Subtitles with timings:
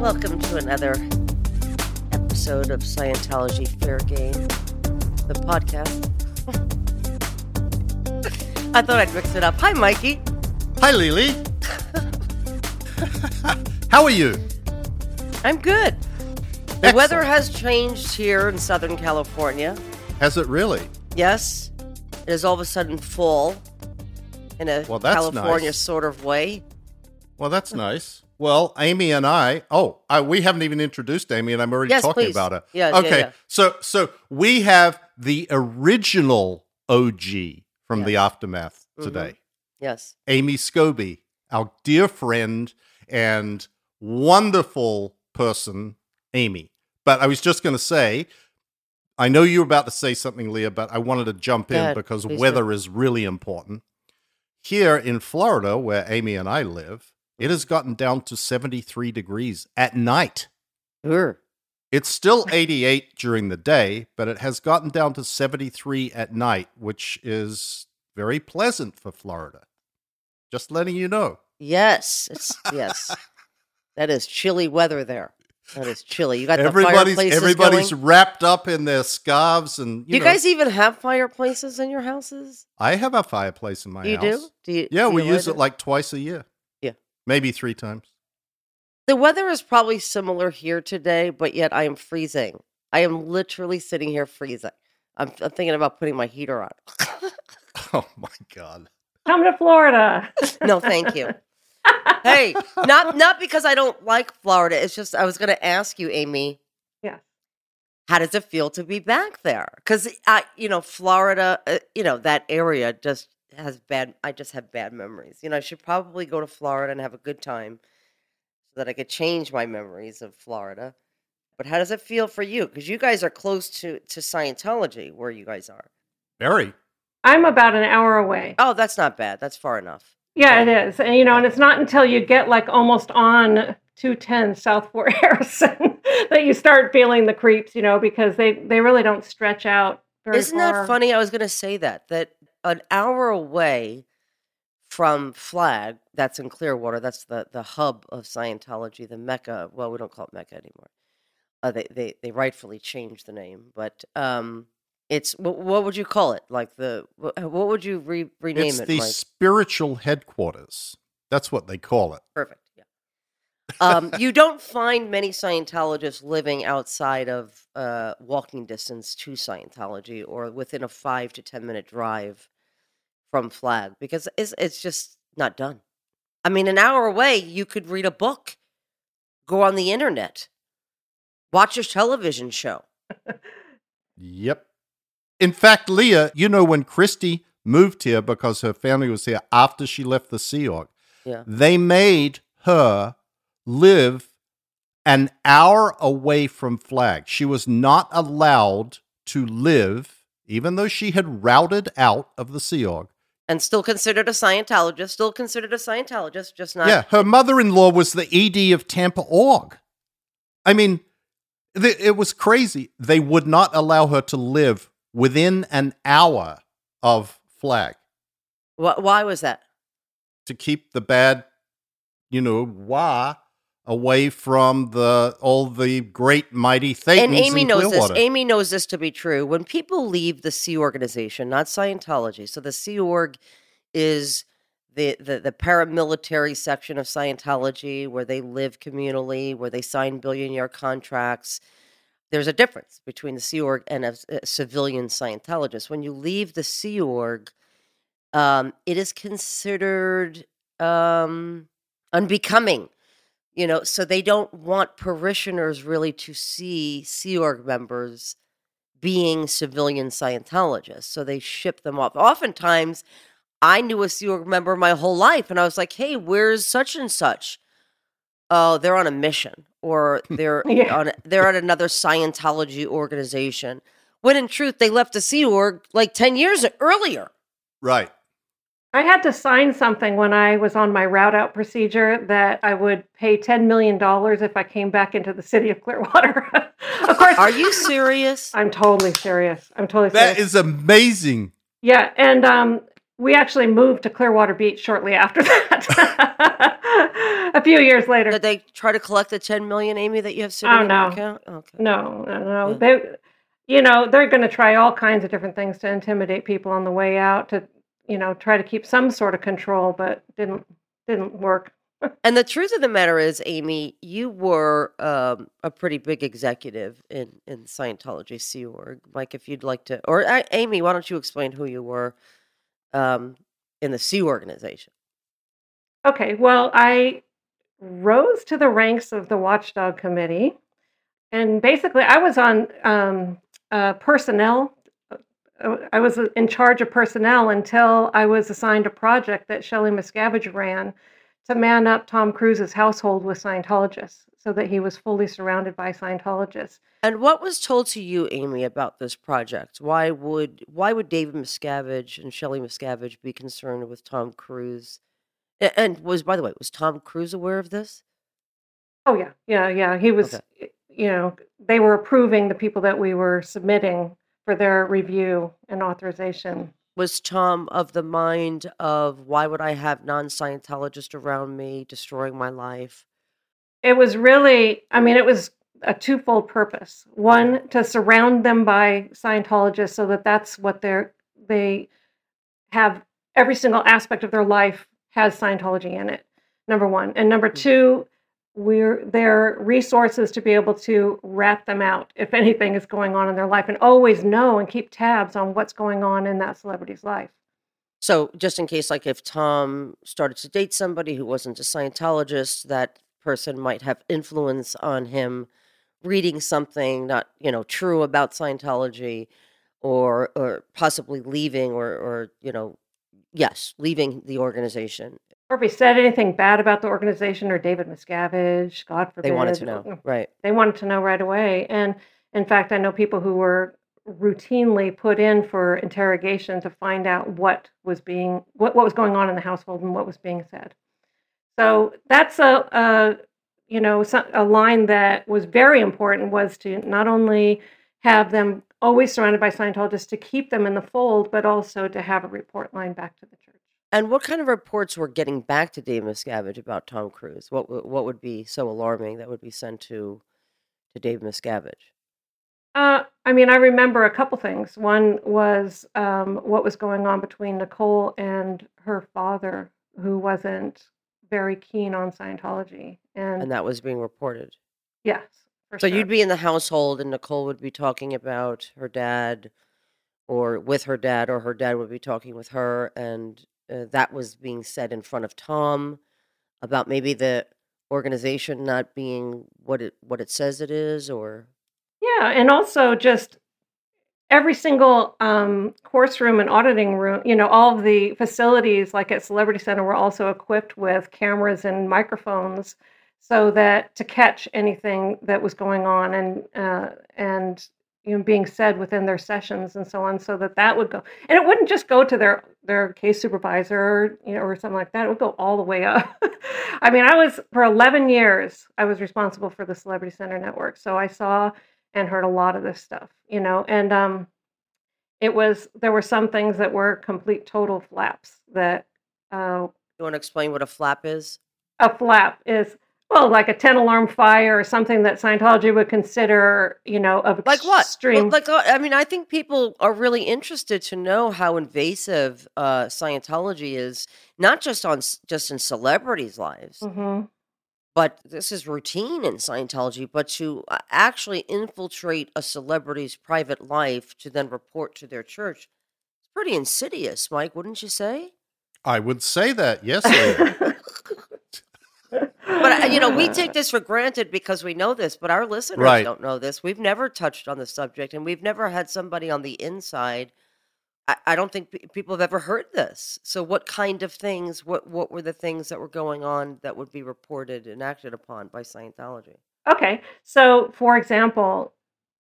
[0.00, 0.92] Welcome to another
[2.12, 4.32] episode of Scientology Fair Game,
[5.26, 6.06] the podcast.
[8.74, 9.54] I thought I'd mix it up.
[9.60, 10.20] Hi, Mikey.
[10.78, 11.34] Hi, Lily.
[13.90, 14.36] How are you?
[15.44, 15.96] I'm good.
[16.80, 19.76] The weather has changed here in Southern California.
[20.18, 20.88] Has it really?
[21.16, 21.70] Yes,
[22.26, 23.54] it is all of a sudden fall
[24.58, 25.76] in a Well, California nice.
[25.76, 26.62] sort of way.
[27.36, 28.22] Well, that's nice.
[28.40, 29.64] Well, Amy and I.
[29.70, 32.30] Oh, I, we haven't even introduced Amy, and I'm already Yes, talking please.
[32.34, 32.62] about her.
[32.72, 33.18] Yeah, yeah, Okay.
[33.20, 33.32] yeah.
[33.48, 39.04] So, so we have the original OG from the aftermath Mhm.
[39.04, 39.34] today.
[39.78, 40.14] Yes.
[40.26, 41.18] Amy Scobee,
[41.50, 42.72] our dear friend
[43.08, 43.68] and
[44.00, 45.96] wonderful person,
[46.32, 46.70] Amy.
[47.04, 48.26] But I was just going to say,
[49.18, 51.74] I know you were about to say something, Leah, but I wanted to jump Go
[51.76, 52.40] in ahead, because please do.
[52.40, 53.82] weather is really important.
[54.62, 59.66] Here in Florida, where Amy and I live, it has gotten down to 73 degrees
[59.76, 60.48] at night.
[61.04, 61.40] Ur.
[61.90, 66.68] It's still 88 during the day, but it has gotten down to 73 at night,
[66.78, 69.62] which is very pleasant for Florida.
[70.52, 71.38] Just letting you know.
[71.58, 72.28] Yes.
[72.30, 73.14] It's, yes.
[73.96, 75.34] That is chilly weather there.
[75.74, 76.40] That is chilly.
[76.40, 78.02] You got the everybody's everybody's going.
[78.02, 81.90] wrapped up in their scarves and Do you, you know, guys even have fireplaces in
[81.90, 82.66] your houses?
[82.78, 84.22] I have a fireplace in my you house.
[84.24, 84.48] do?
[84.64, 84.88] Do you?
[84.90, 86.44] Yeah, do we you use light it like twice a year.
[87.30, 87.36] Yeah.
[87.36, 88.04] Maybe three times.
[89.06, 92.60] The weather is probably similar here today, but yet I am freezing.
[92.92, 94.70] I am literally sitting here freezing.
[95.16, 96.70] I'm, I'm thinking about putting my heater on.
[97.92, 98.88] Oh my god.
[99.26, 100.32] Come to Florida.
[100.64, 101.28] no, thank you.
[102.22, 102.54] Hey,
[102.86, 104.82] not not because I don't like Florida.
[104.82, 106.60] It's just I was going to ask you, Amy.
[107.02, 107.18] Yeah.
[108.08, 109.68] How does it feel to be back there?
[109.76, 114.14] Because I, you know, Florida, uh, you know, that area just has bad.
[114.22, 115.38] I just have bad memories.
[115.42, 117.80] You know, I should probably go to Florida and have a good time,
[118.72, 120.94] so that I could change my memories of Florida.
[121.56, 122.66] But how does it feel for you?
[122.66, 125.90] Because you guys are close to to Scientology, where you guys are.
[126.38, 126.72] Very.
[127.22, 128.54] I'm about an hour away.
[128.58, 129.40] Oh, that's not bad.
[129.40, 130.16] That's far enough.
[130.34, 131.00] Yeah, it is.
[131.00, 135.12] And you know, and it's not until you get like almost on 210 South Fort
[135.20, 135.98] Harrison
[136.30, 140.02] that you start feeling the creeps, you know, because they they really don't stretch out
[140.24, 140.72] very Isn't far.
[140.72, 141.12] that funny?
[141.12, 142.30] I was going to say that that
[142.64, 144.06] an hour away
[144.90, 147.00] from Flag, that's in Clearwater.
[147.00, 149.70] That's the the hub of Scientology, the Mecca.
[149.72, 150.90] Well, we don't call it Mecca anymore.
[151.62, 154.66] Uh, they they they rightfully changed the name, but um,
[155.08, 156.42] it's what, what would you call it?
[156.48, 158.82] Like the what would you re- rename it's it?
[158.82, 159.08] It's the Mike?
[159.08, 160.96] spiritual headquarters.
[161.30, 162.22] That's what they call it.
[162.34, 162.69] Perfect.
[163.80, 170.50] Um, you don't find many Scientologists living outside of uh, walking distance to Scientology or
[170.50, 172.48] within a five to ten minute drive
[173.30, 175.80] from Flag because it's it's just not done.
[176.44, 178.56] I mean, an hour away, you could read a book,
[179.46, 180.48] go on the internet,
[181.52, 182.84] watch a television show.
[184.16, 184.66] Yep.
[185.38, 189.86] In fact, Leah, you know when Christy moved here because her family was here after
[189.86, 190.88] she left the Sea Org,
[191.24, 191.44] Yeah.
[191.46, 193.16] they made her
[193.70, 194.28] live
[195.06, 197.24] an hour away from Flag.
[197.26, 202.84] She was not allowed to live, even though she had routed out of the Sea
[202.84, 203.08] Org.
[203.48, 206.88] And still considered a Scientologist, still considered a Scientologist, just not.
[206.88, 209.78] yeah, her mother-in-law was the ED of Tampa Org.
[210.64, 211.00] I mean,
[211.76, 212.90] th- it was crazy.
[212.98, 216.58] They would not allow her to live within an hour
[217.02, 217.94] of Flag
[218.76, 219.62] Wh- why was that?
[220.46, 221.44] to keep the bad,
[222.30, 223.34] you know, wah
[223.86, 228.10] away from the all the great mighty Thetans and Amy in knows this.
[228.14, 229.46] Amy knows this to be true.
[229.46, 233.36] When people leave the Sea organization, not Scientology, so the Sea Org
[233.94, 234.44] is
[234.94, 240.52] the, the the paramilitary section of Scientology where they live communally, where they sign billion
[240.52, 241.60] year contracts.
[242.30, 245.90] There's a difference between the Sea Org and a, a civilian Scientologist.
[245.90, 247.50] When you leave the Sea Org,
[248.32, 250.44] um, it is considered
[250.78, 251.66] um,
[252.12, 252.88] unbecoming
[253.54, 258.36] you know so they don't want parishioners really to see sea org members
[259.00, 263.02] being civilian scientologists so they ship them off oftentimes
[263.62, 266.66] i knew a sea org member my whole life and i was like hey where's
[266.66, 267.58] such and such
[268.50, 270.94] oh they're on a mission or they're Yeah.
[270.96, 273.80] on they're at another scientology organization
[274.20, 277.30] when in truth they left the sea org like 10 years earlier
[277.82, 278.10] right.
[278.92, 282.74] I had to sign something when I was on my route out procedure that I
[282.74, 283.98] would pay $10 million
[284.42, 286.44] if I came back into the city of Clearwater.
[287.08, 289.70] of course, are you serious I'm totally serious.
[289.76, 290.48] I'm totally That serious.
[290.48, 291.52] is amazing.
[291.82, 292.80] Yeah, and um,
[293.16, 297.52] we actually moved to Clearwater Beach shortly after that.
[297.54, 298.30] a few years later.
[298.32, 300.88] Did they try to collect the 10 million, Amy, that you have sitting Oh, in
[300.90, 301.08] your no.
[301.08, 301.42] account?
[301.48, 301.76] Okay.
[301.78, 302.70] No, no, no.
[302.72, 302.76] Yeah.
[302.78, 303.00] They,
[303.66, 306.84] you know, they're going to try all kinds of different things to intimidate people on
[306.84, 307.62] the way out to,
[308.10, 310.66] you know, try to keep some sort of control, but didn't
[311.06, 311.72] didn't work.
[312.24, 317.02] And the truth of the matter is, Amy, you were um, a pretty big executive
[317.10, 319.00] in, in Scientology Sea Org.
[319.14, 322.14] Mike, if you'd like to, or uh, Amy, why don't you explain who you were
[322.94, 323.36] um,
[323.82, 324.94] in the Sea organization?
[326.06, 327.22] Okay, well, I
[327.80, 330.56] rose to the ranks of the Watchdog Committee,
[331.32, 333.38] and basically, I was on um,
[333.70, 334.74] uh, personnel.
[335.92, 340.52] I was in charge of personnel until I was assigned a project that Shelley Miscavige
[340.54, 340.94] ran
[341.48, 345.92] to man up Tom Cruise's household with Scientologists so that he was fully surrounded by
[345.92, 346.78] Scientologists.
[347.02, 349.80] And what was told to you, Amy, about this project?
[349.80, 355.00] Why would why would David Miscavige and Shelley Miscavige be concerned with Tom Cruise?
[355.76, 358.02] And was, by the way, was Tom Cruise aware of this?
[359.04, 359.98] Oh, yeah, yeah, yeah.
[359.98, 360.70] He was, Okay.
[360.88, 365.82] you know, they were approving the people that we were submitting for their review and
[365.82, 366.72] authorization.
[366.96, 372.48] Was Tom of the mind of why would I have non-Scientologists around me destroying my
[372.48, 373.06] life?
[373.82, 375.50] It was really, I mean, it was
[375.82, 377.06] a twofold purpose.
[377.14, 381.14] One, to surround them by Scientologists so that that's what they're,
[381.48, 381.88] they
[382.72, 383.02] have
[383.34, 386.26] every single aspect of their life has Scientology in it.
[386.68, 387.12] Number one.
[387.16, 387.54] And number Mm.
[387.54, 388.06] two,
[388.54, 393.28] we're their resources to be able to rat them out if anything is going on
[393.28, 396.56] in their life and always know and keep tabs on what's going on in that
[396.58, 397.30] celebrity's life.
[398.00, 402.64] So just in case, like if Tom started to date somebody who wasn't a Scientologist,
[402.64, 405.46] that person might have influence on him
[406.02, 409.28] reading something not, you know, true about Scientology
[409.82, 412.78] or or possibly leaving or or, you know,
[413.32, 415.18] yes, leaving the organization.
[415.50, 419.28] Or if he said anything bad about the organization or David Miscavige, God forbid.
[419.28, 419.98] They wanted to know.
[420.04, 420.30] Right.
[420.42, 421.66] they wanted to know right away.
[421.68, 421.96] And
[422.32, 423.74] in fact, I know people who were
[424.08, 429.16] routinely put in for interrogation to find out what was being what, what was going
[429.16, 430.72] on in the household and what was being said.
[431.58, 433.16] So that's a, a
[433.68, 437.60] you know a line that was very important was to not only
[438.00, 442.00] have them always surrounded by Scientologists to keep them in the fold, but also to
[442.00, 443.60] have a report line back to the church.
[443.92, 447.50] And what kind of reports were getting back to Dave Miscavige about Tom Cruise?
[447.50, 450.22] What w- what would be so alarming that would be sent to
[450.94, 451.90] to Dave Miscavige?
[452.74, 454.76] Uh, I mean, I remember a couple things.
[454.76, 460.84] One was um, what was going on between Nicole and her father, who wasn't
[461.28, 462.98] very keen on Scientology.
[463.16, 464.50] And, And that was being reported.
[465.02, 465.22] yes,
[465.78, 465.88] So sure.
[465.88, 469.50] you'd be in the household, and Nicole would be talking about her dad,
[470.28, 474.12] or with her dad, or her dad would be talking with her, and uh, that
[474.12, 475.98] was being said in front of Tom
[476.62, 477.46] about maybe the
[477.90, 481.48] organization not being what it what it says it is, or?
[482.00, 483.38] Yeah, and also just
[484.30, 489.10] every single um, course room and auditing room, you know, all of the facilities like
[489.10, 492.76] at Celebrity Center were also equipped with cameras and microphones
[493.20, 497.68] so that to catch anything that was going on and uh, and
[498.10, 501.02] you know being said within their sessions and so on so that that would go
[501.28, 504.92] and it wouldn't just go to their their case supervisor you know or something like
[504.92, 506.22] that it would go all the way up
[506.82, 510.76] i mean i was for 11 years i was responsible for the celebrity center network
[510.76, 511.50] so i saw
[511.94, 513.64] and heard a lot of this stuff, you know.
[513.68, 514.26] And um,
[515.20, 518.40] it was there were some things that were complete total flaps.
[518.52, 518.86] That
[519.32, 521.38] uh, you want to explain what a flap is?
[521.82, 522.76] a flap is
[523.10, 527.42] well like a ten alarm fire or something that Scientology would consider, you know, of
[527.46, 527.68] Like what?
[527.68, 528.28] Well, extreme.
[528.30, 532.84] like uh, I mean, I think people are really interested to know how invasive uh,
[532.86, 534.06] Scientology is,
[534.38, 537.28] not just on just in celebrities' lives, Mhm.
[537.94, 540.08] but this is routine in Scientology.
[540.10, 545.68] But to uh, actually infiltrate a celebrity's private life to then report to their church,
[546.20, 547.54] it's pretty insidious, Mike.
[547.56, 548.32] Wouldn't you say?
[548.84, 550.76] I would say that, yes, Leah.
[552.10, 555.46] But uh, you know, we take this for granted because we know this, but our
[555.46, 556.04] listeners Right.
[556.04, 556.62] don't know this.
[556.62, 560.32] We've never touched on the subject, and we've never had somebody on the inside.
[561.08, 563.18] I, I don't think pe- people have ever heard this.
[563.22, 564.64] So, what kind of things?
[564.66, 568.14] What what were the things that were going on that would be reported and acted
[568.14, 569.36] upon by Scientology?
[569.70, 570.00] Okay.
[570.24, 571.72] So, for example,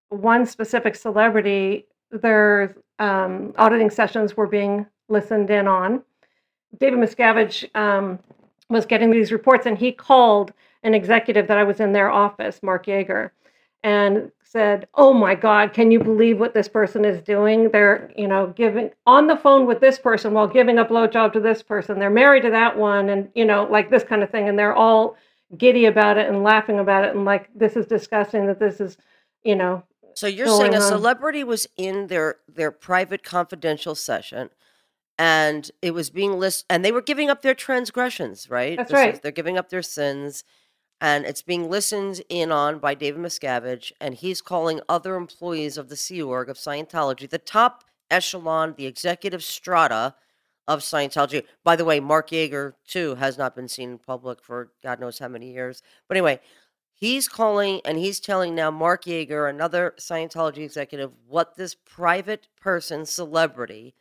[0.10, 6.04] one specific celebrity, their um, auditing sessions were being listened in on.
[6.80, 8.20] David Miscavige um,
[8.70, 12.62] was getting these reports, and he called an executive that I was in their office,
[12.64, 13.32] Mark Yeager,
[13.84, 17.70] and said, "Oh my God, can you believe what this person is doing?
[17.70, 21.40] They're, you know, giving on the phone with this person while giving a blowjob to
[21.40, 22.00] this person.
[22.00, 24.48] They're married to that one, and you know, like this kind of thing.
[24.48, 25.18] And they're all
[25.58, 28.48] giddy about it and laughing about it, and like this is disgusting.
[28.48, 28.98] That this is,
[29.44, 29.84] you know."
[30.16, 30.82] So you're saying a on.
[30.82, 34.50] celebrity was in their their private confidential session
[35.20, 38.78] and it was being list and they were giving up their transgressions, right?
[38.78, 39.22] That's right.
[39.22, 40.46] they're giving up their sins
[41.02, 45.90] and it's being listened in on by David Miscavige and he's calling other employees of
[45.90, 50.16] the Sea Org of Scientology, the top echelon, the executive strata
[50.70, 51.44] of Scientology.
[51.66, 55.20] By the way, Mark Yeager too has not been seen in public for God knows
[55.20, 55.84] how many years.
[56.08, 56.40] But anyway,
[56.94, 63.06] he's calling and he's telling now Mark Yeager, another Scientology executive, what this private person,
[63.06, 63.96] celebrity,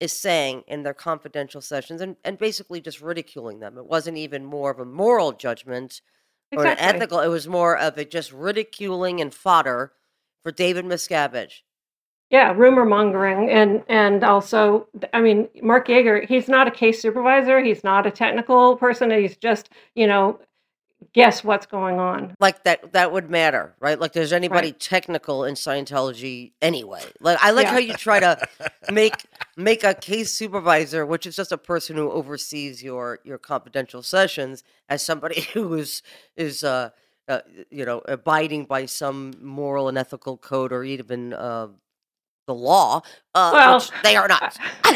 [0.00, 3.78] is saying in their confidential sessions and, and basically just ridiculing them.
[3.78, 6.00] It wasn't even more of a moral judgment
[6.54, 6.86] or an Exactly.
[6.86, 9.92] ethical, it was more of a just ridiculing and fodder
[10.42, 11.62] for David Miscavige.
[12.28, 17.60] Yeah, rumor mongering, and and also, I mean, Mark Yeager, he's not a case supervisor.
[17.62, 19.12] He's not a technical person.
[19.12, 20.40] He's just, you know,
[21.12, 22.34] guess what's going on.
[22.40, 23.98] Like that that would matter, right?
[23.98, 27.12] Like there's anybody technical in Scientology anyway.
[27.20, 27.72] Like I like Yeah.
[27.72, 28.40] how you try to
[28.88, 29.26] make
[29.56, 34.64] make a case supervisor, which is just a person who oversees your your confidential sessions,
[34.88, 36.02] as somebody who is
[36.36, 36.90] is uh,
[37.28, 41.68] uh you know abiding by some moral and ethical code or even uh
[42.46, 43.02] the law,
[43.34, 44.56] uh, Well, which they are not.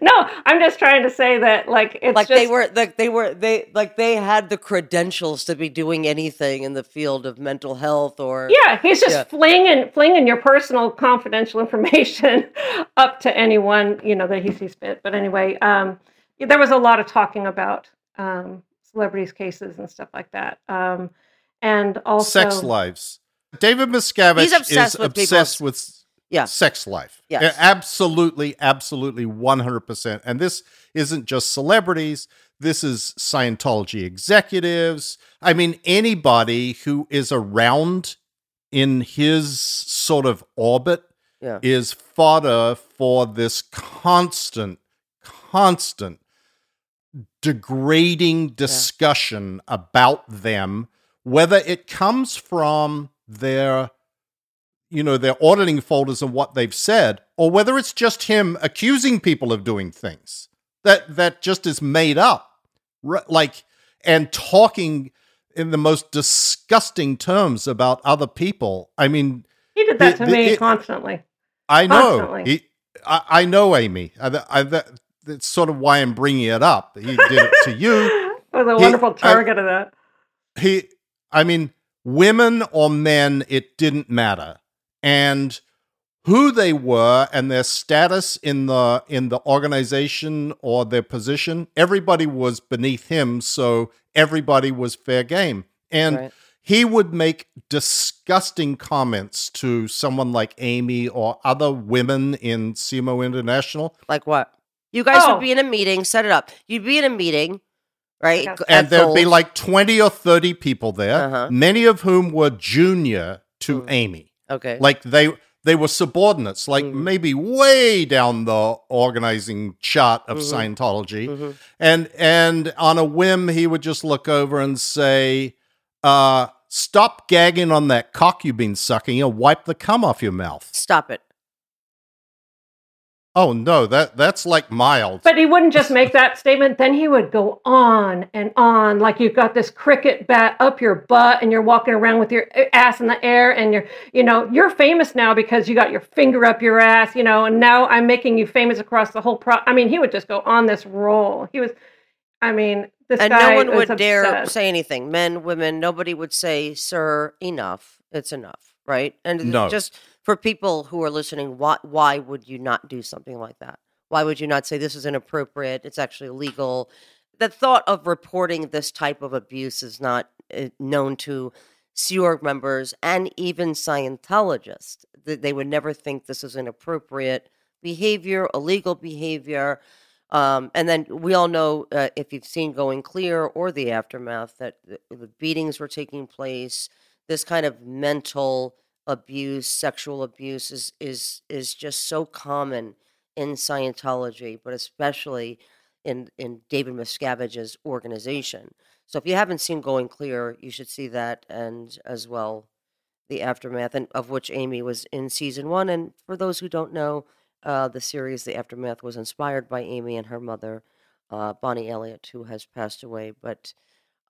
[0.00, 0.10] no,
[0.46, 3.34] I'm just trying to say that, like, it's like just, they were like they were
[3.34, 7.74] they like they had the credentials to be doing anything in the field of mental
[7.74, 9.24] health or Yeah, he's just Yeah.
[9.24, 12.48] flinging flinging your personal confidential information
[12.96, 15.00] up to anyone you know that he sees fit.
[15.02, 15.98] But anyway, um,
[16.38, 18.62] there was a lot of talking about um,
[18.92, 21.10] celebrities' cases and stuff like that, um,
[21.62, 23.18] and also sex lives.
[23.58, 25.99] David Miscavige He's obsessed is with people's- obsessed with
[26.30, 26.44] Yeah.
[26.44, 27.22] sex life.
[27.28, 27.42] Yes.
[27.42, 30.20] Yeah, Absolutely, absolutely 100%.
[30.24, 30.62] And this
[30.94, 35.18] isn't just celebrities, this is Scientology executives.
[35.42, 38.16] I mean, anybody who is around
[38.70, 41.02] in his sort of orbit
[41.40, 44.78] yeah is fodder for this constant,
[45.24, 46.20] constant
[47.42, 50.88] degrading discussion about them,
[51.22, 53.90] whether it comes from their,
[54.90, 59.20] you know, their auditing folders and what they've said, or whether it's just him accusing
[59.20, 60.48] people of doing things
[60.84, 62.50] that that just is made up,
[63.02, 63.64] like
[64.04, 65.10] and talking
[65.54, 68.90] in the most disgusting terms about other people.
[68.96, 69.44] I mean,
[69.74, 71.22] he did that to me it- constantly.
[71.68, 72.18] I know.
[72.18, 72.52] Constantly.
[72.52, 72.66] He,
[73.06, 74.12] I, I know Amy.
[74.20, 74.90] I, I, that,
[75.24, 76.98] that's sort of why I'm bringing it up.
[76.98, 78.36] He did it to you.
[78.52, 79.94] was a wonderful target of that.
[80.58, 80.88] He,
[81.30, 81.72] I mean,
[82.04, 84.58] women or men, it didn't matter,
[85.02, 85.60] and
[86.24, 92.26] who they were and their status in the in the organization or their position, everybody
[92.26, 93.40] was beneath him.
[93.40, 96.16] So everybody was fair game, and.
[96.16, 96.32] right.
[96.62, 103.96] he would make disgusting comments to someone like Amy or other women in CMO International.
[104.10, 104.52] like what
[104.92, 105.32] you guys Oh.
[105.34, 107.60] would be in a meeting set it up you'd be in a meeting
[108.22, 108.60] right Yes.
[108.68, 111.48] And there'd be like 20 or 30 people there, Uh-huh.
[111.50, 113.90] many of whom were junior to Mm.
[113.90, 114.29] Amy.
[114.50, 115.28] Okay Like they
[115.62, 116.94] they were subordinates, like Mhm.
[116.94, 120.42] maybe way down the organizing chart of Mhm.
[120.52, 121.28] Scientology.
[121.28, 121.54] Mhm.
[121.78, 125.54] And and on a whim, he would just look over and say,
[126.02, 130.32] uh, stop gagging on that cock you've been sucking and wipe the cum off your
[130.32, 130.66] mouth.
[130.72, 131.20] stop it
[133.36, 135.22] Oh no, that that's like mild.
[135.22, 136.78] But he wouldn't just make that statement.
[136.78, 140.96] Then he would go on and on, like you've got this cricket bat up your
[140.96, 144.50] butt, and you're walking around with your ass in the air, and you're, you know,
[144.50, 147.86] you're famous now because you got your finger up your ass, you know, and now
[147.86, 149.58] I'm making you famous across the whole pro.
[149.64, 151.48] I mean, he would just go on this roll.
[151.52, 151.70] He was,
[152.42, 155.80] I mean, this guy and guy no one was would dare say anything men women
[155.80, 159.68] nobody would say sir enough it's enough right and No.
[159.68, 159.98] just
[160.30, 164.22] for people who are listening why why would you not do something like that why
[164.22, 166.88] would you not say this is inappropriate it's actually illegal
[167.40, 171.52] the thought of reporting this type of abuse is not uh, known to
[171.94, 175.04] Sea Org members and even Scientologists.
[175.24, 177.48] They would never think this is inappropriate
[177.82, 179.80] behavior, illegal behavior.
[180.30, 184.58] Um, and then we all know, uh, if you've seen Going Clear or the aftermath,
[184.58, 184.76] that
[185.10, 186.88] the beatings were taking place.
[187.26, 188.76] This kind of mental
[189.10, 192.94] abuse, sexual abuse, is is is just so common
[193.36, 195.58] in Scientology, but especially
[196.04, 198.74] in in David Miscavige's organization.
[199.06, 202.68] So if you haven't seen Going Clear, you should see that, and as well
[203.28, 205.88] the aftermath, and of which Amy was in season one.
[205.88, 207.24] And for those who don't know,
[207.62, 210.82] uh, the series The Aftermath was inspired by Amy and her mother,
[211.30, 213.32] uh, Bonnie Elliott, who has passed away.
[213.40, 213.74] But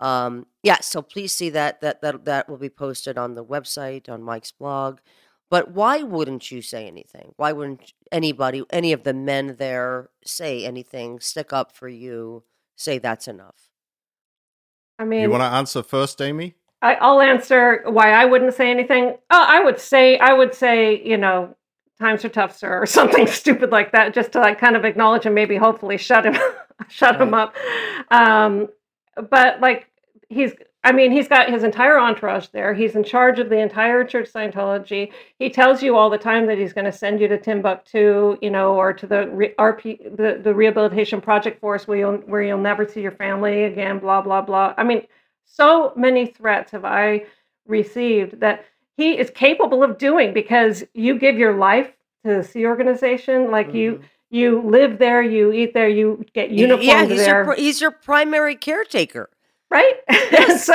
[0.00, 4.09] um, yeah, so please see that that that that will be posted on the website
[4.09, 4.99] on Mike's blog.
[5.50, 7.33] But why wouldn't you say anything?
[7.37, 11.19] Why wouldn't anybody, any of the men there, say anything?
[11.19, 12.45] Stick up for you.
[12.76, 13.71] Say that's enough.
[14.97, 16.54] I mean, You want to answer first, Amy?
[16.83, 19.16] I, I'll answer why I wouldn't say anything.
[19.30, 21.57] Oh, I would say, I would say, you know,
[21.99, 25.26] times are tough, sir, or something stupid like that, just to like kind of acknowledge
[25.26, 26.37] and maybe hopefully shut him,
[26.88, 27.57] shut him up.
[28.11, 28.69] Um,
[29.29, 29.89] but like
[30.29, 32.73] he's, I mean, he's got his entire entourage there.
[32.73, 35.12] He's in charge of the entire Church Scientology.
[35.39, 38.50] He tells you all the time that he's going to send you to Timbuktu, you
[38.50, 42.87] know, or to the RP, the, the Rehabilitation Project Force, where you'll where you'll never
[42.87, 43.99] see your family again.
[43.99, 44.73] Blah blah blah.
[44.79, 45.07] I mean,
[45.45, 47.27] so many threats have I
[47.67, 48.65] received that
[48.97, 51.93] he is capable of doing because you give your life
[52.25, 54.03] to the Sea Organization, like you Mhm.
[54.31, 57.91] You live there, you eat there, you get uniformed yeah, he's there, your he's your
[57.91, 59.29] primary caretaker.
[59.71, 59.95] right?
[60.09, 60.75] and so,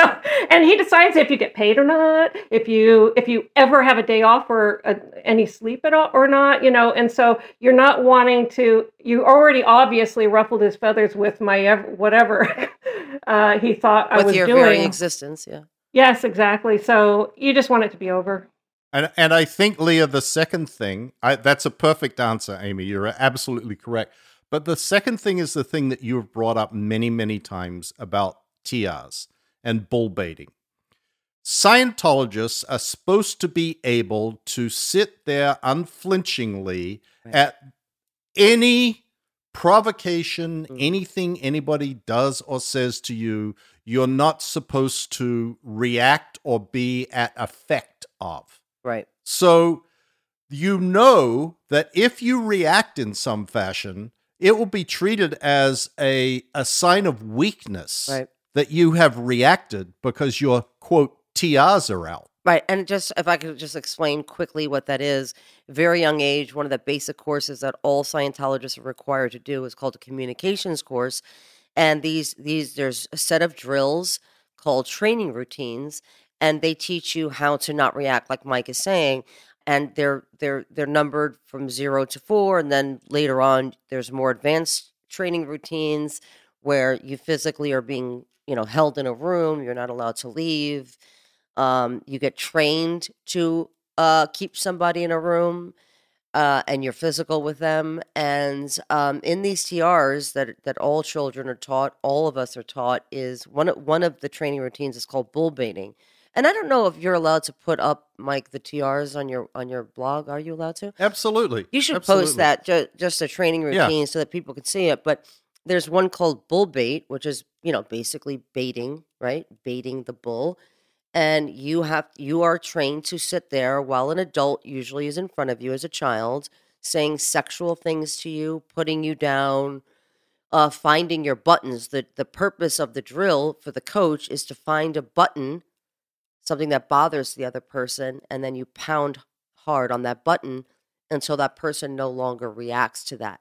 [0.50, 3.98] and he decides if you get paid or not, if you if you ever have
[3.98, 4.94] a day off or uh
[5.24, 6.92] any sleep at all or not, you know.
[6.92, 8.86] And so you're not wanting to.
[9.02, 12.68] You already obviously ruffled his feathers with my ev- whatever
[13.26, 14.62] uh, he thought I with was your doing.
[14.62, 15.46] very existence.
[15.46, 15.62] Yeah.
[15.92, 16.78] yes, exactly.
[16.78, 18.48] So you just want it to be over.
[18.96, 22.84] And and I think Leah, the second thing, I, that's a perfect answer, Amy.
[22.84, 24.14] You're absolutely correct.
[24.50, 27.92] But the second thing is the thing that you have brought up many, many times
[27.98, 29.26] about TRs
[29.62, 30.48] and bull baiting.
[31.44, 37.56] Scientologists are supposed to be able to sit there unflinchingly at
[38.34, 39.04] any
[39.52, 40.76] provocation, Mm.
[40.78, 47.32] anything anybody does or says to you, you're not supposed to react or be at
[47.36, 48.60] effect of.
[48.86, 49.08] Right.
[49.24, 49.82] So
[50.48, 56.44] you know that if you react in some fashion, it will be treated as a,
[56.54, 58.28] a sign of weakness Right.
[58.54, 62.30] that you have reacted because your quote TRs are out.
[62.44, 62.62] Right.
[62.68, 65.34] And just if I could just explain quickly what that is,
[65.68, 69.64] very young age, one of the basic courses that all Scientologists are required to do
[69.64, 71.22] is called a communications course.
[71.74, 74.20] And these these there's a set of drills
[74.56, 76.02] called training routines,
[76.40, 79.24] and they teach you how to not react, like Mike is saying.
[79.66, 84.30] And they're they're they're numbered from zero to four, and then later on there's more
[84.30, 86.20] advanced training routines
[86.62, 90.28] where you physically are being, you know, held in a room, you're not allowed to
[90.28, 90.96] leave
[91.56, 95.74] um, you get trained to uh, keep somebody in a room
[96.34, 101.48] uh, and you're physical with them and um, in these trs that that all children
[101.48, 105.06] are taught all of us are taught is one one of the training routines is
[105.06, 105.94] called bull baiting
[106.36, 109.48] and i don't know if you're allowed to put up mike the trs on your
[109.54, 111.66] on your blog are you allowed to Absolutely.
[111.72, 112.24] you should Absolutely.
[112.26, 113.84] post that ju- just a training Yeah.
[113.86, 115.02] routine so that people can see it.
[115.02, 115.24] But
[115.64, 119.46] there's one called bull bait, which is you know basically baiting, right?
[119.64, 120.58] Baiting the bull,
[121.12, 125.26] and you have you are trained to sit there while an adult usually is in
[125.28, 126.48] front of you as a child,
[126.80, 129.82] saying sexual things to you, putting you down.
[130.52, 131.88] Uh, finding your buttons.
[131.88, 135.64] The the purpose of the drill for the coach is to find a button,
[136.46, 139.18] something that bothers the other person, and then you pound
[139.60, 140.64] hard on that button
[141.10, 143.40] until that person no longer reacts to that.